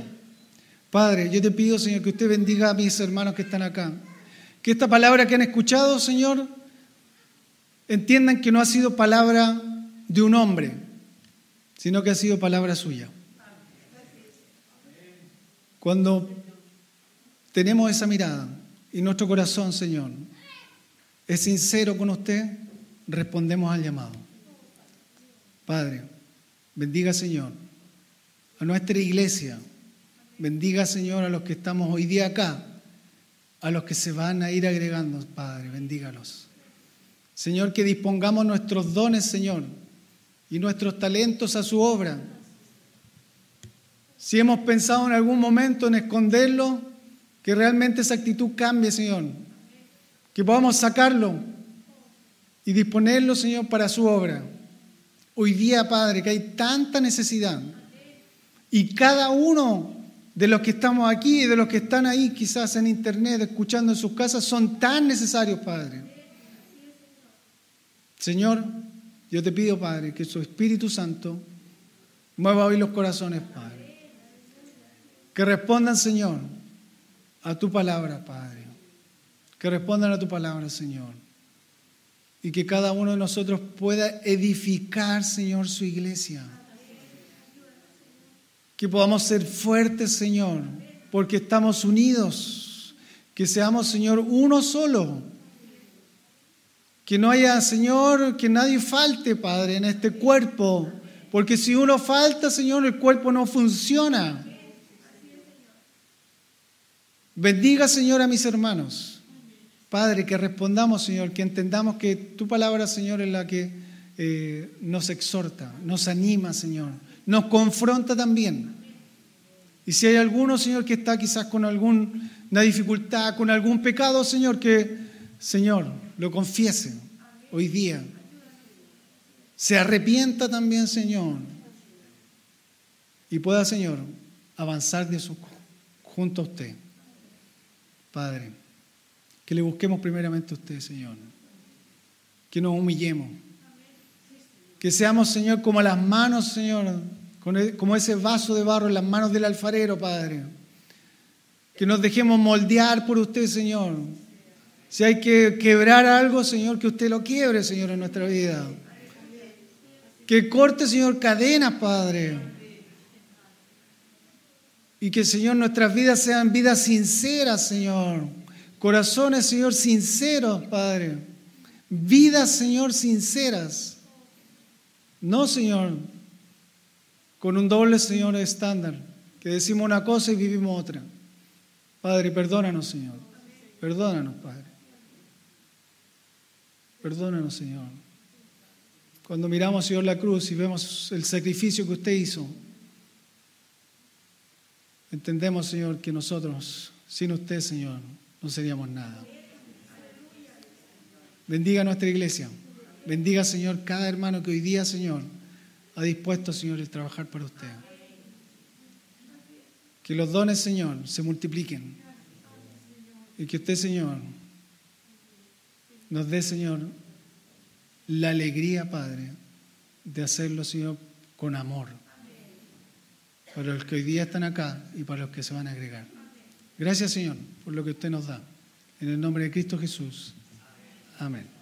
[0.90, 3.92] Padre, yo te pido, Señor, que usted bendiga a mis hermanos que están acá.
[4.60, 6.46] Que esta palabra que han escuchado, Señor,
[7.90, 9.60] entiendan que no ha sido palabra
[10.06, 10.72] de un hombre,
[11.76, 13.08] sino que ha sido palabra suya.
[15.80, 16.30] Cuando
[17.52, 18.48] tenemos esa mirada
[18.92, 20.12] y nuestro corazón, Señor,
[21.26, 22.44] es sincero con usted,
[23.08, 24.12] respondemos al llamado.
[25.66, 26.02] Padre,
[26.76, 27.50] bendiga, Señor,
[28.60, 29.58] a nuestra iglesia.
[30.38, 32.64] Bendiga, Señor, a los que estamos hoy día acá,
[33.60, 36.49] a los que se van a ir agregando, Padre, bendígalos.
[37.40, 39.62] Señor, que dispongamos nuestros dones, Señor,
[40.50, 42.20] y nuestros talentos a su obra.
[44.18, 46.82] Si hemos pensado en algún momento en esconderlo,
[47.42, 49.24] que realmente esa actitud cambie, Señor.
[50.34, 51.32] Que podamos sacarlo
[52.66, 54.44] y disponerlo, Señor, para su obra.
[55.34, 57.58] Hoy día, Padre, que hay tanta necesidad.
[58.70, 59.94] Y cada uno
[60.34, 63.92] de los que estamos aquí y de los que están ahí, quizás en internet, escuchando
[63.92, 66.19] en sus casas, son tan necesarios, Padre.
[68.20, 68.62] Señor,
[69.30, 71.40] yo te pido, Padre, que su Espíritu Santo
[72.36, 73.96] mueva hoy los corazones, Padre.
[75.32, 76.38] Que respondan, Señor,
[77.42, 78.64] a tu palabra, Padre.
[79.58, 81.14] Que respondan a tu palabra, Señor.
[82.42, 86.44] Y que cada uno de nosotros pueda edificar, Señor, su iglesia.
[88.76, 90.62] Que podamos ser fuertes, Señor,
[91.10, 92.94] porque estamos unidos.
[93.34, 95.29] Que seamos, Señor, uno solo.
[97.10, 100.88] Que no haya, Señor, que nadie falte, Padre, en este cuerpo.
[101.32, 104.46] Porque si uno falta, Señor, el cuerpo no funciona.
[107.34, 109.22] Bendiga, Señor, a mis hermanos.
[109.88, 113.72] Padre, que respondamos, Señor, que entendamos que tu palabra, Señor, es la que
[114.16, 116.92] eh, nos exhorta, nos anima, Señor,
[117.26, 118.72] nos confronta también.
[119.84, 124.60] Y si hay alguno, Señor, que está quizás con alguna dificultad, con algún pecado, Señor,
[124.60, 125.09] que,
[125.40, 126.94] Señor, lo confiese
[127.50, 128.04] hoy día.
[129.56, 131.38] Se arrepienta también, Señor.
[133.30, 133.98] Y pueda, Señor,
[134.56, 135.34] avanzar de su,
[136.02, 136.74] junto a usted.
[138.12, 138.52] Padre,
[139.46, 141.16] que le busquemos primeramente a usted, Señor.
[142.50, 143.30] Que nos humillemos.
[144.78, 147.00] Que seamos, Señor, como las manos, Señor,
[147.78, 150.42] como ese vaso de barro en las manos del alfarero, Padre.
[151.74, 153.96] Que nos dejemos moldear por usted, Señor.
[154.90, 158.68] Si hay que quebrar algo, Señor, que usted lo quiebre, Señor, en nuestra vida.
[160.26, 162.36] Que corte, Señor, cadenas, Padre.
[164.98, 168.26] Y que, Señor, nuestras vidas sean vidas sinceras, Señor.
[168.80, 171.18] Corazones, Señor, sinceros, Padre.
[171.88, 173.98] Vidas, Señor, sinceras.
[175.20, 175.98] No, Señor,
[177.38, 178.98] con un doble, Señor, estándar.
[179.38, 181.00] Que decimos una cosa y vivimos otra.
[182.00, 183.14] Padre, perdónanos, Señor.
[183.80, 184.69] Perdónanos, Padre.
[187.02, 187.86] Perdónanos, Señor.
[189.26, 192.48] Cuando miramos, Señor, la cruz y vemos el sacrificio que usted hizo,
[195.10, 198.00] entendemos, Señor, que nosotros, sin usted, Señor,
[198.42, 199.24] no seríamos nada.
[201.46, 202.48] Bendiga nuestra iglesia.
[203.06, 205.22] Bendiga, Señor, cada hermano que hoy día, Señor,
[205.96, 207.68] ha dispuesto, Señor, el trabajar para usted.
[210.02, 211.96] Que los dones, Señor, se multipliquen.
[213.38, 214.18] Y que usted, Señor,
[216.10, 216.80] nos dé, Señor,
[218.08, 219.30] la alegría, Padre,
[220.04, 220.98] de hacerlo, Señor,
[221.36, 221.88] con amor.
[223.54, 226.06] Para los que hoy día están acá y para los que se van a agregar.
[226.78, 228.42] Gracias, Señor, por lo que usted nos da.
[229.00, 230.34] En el nombre de Cristo Jesús.
[231.18, 231.59] Amén.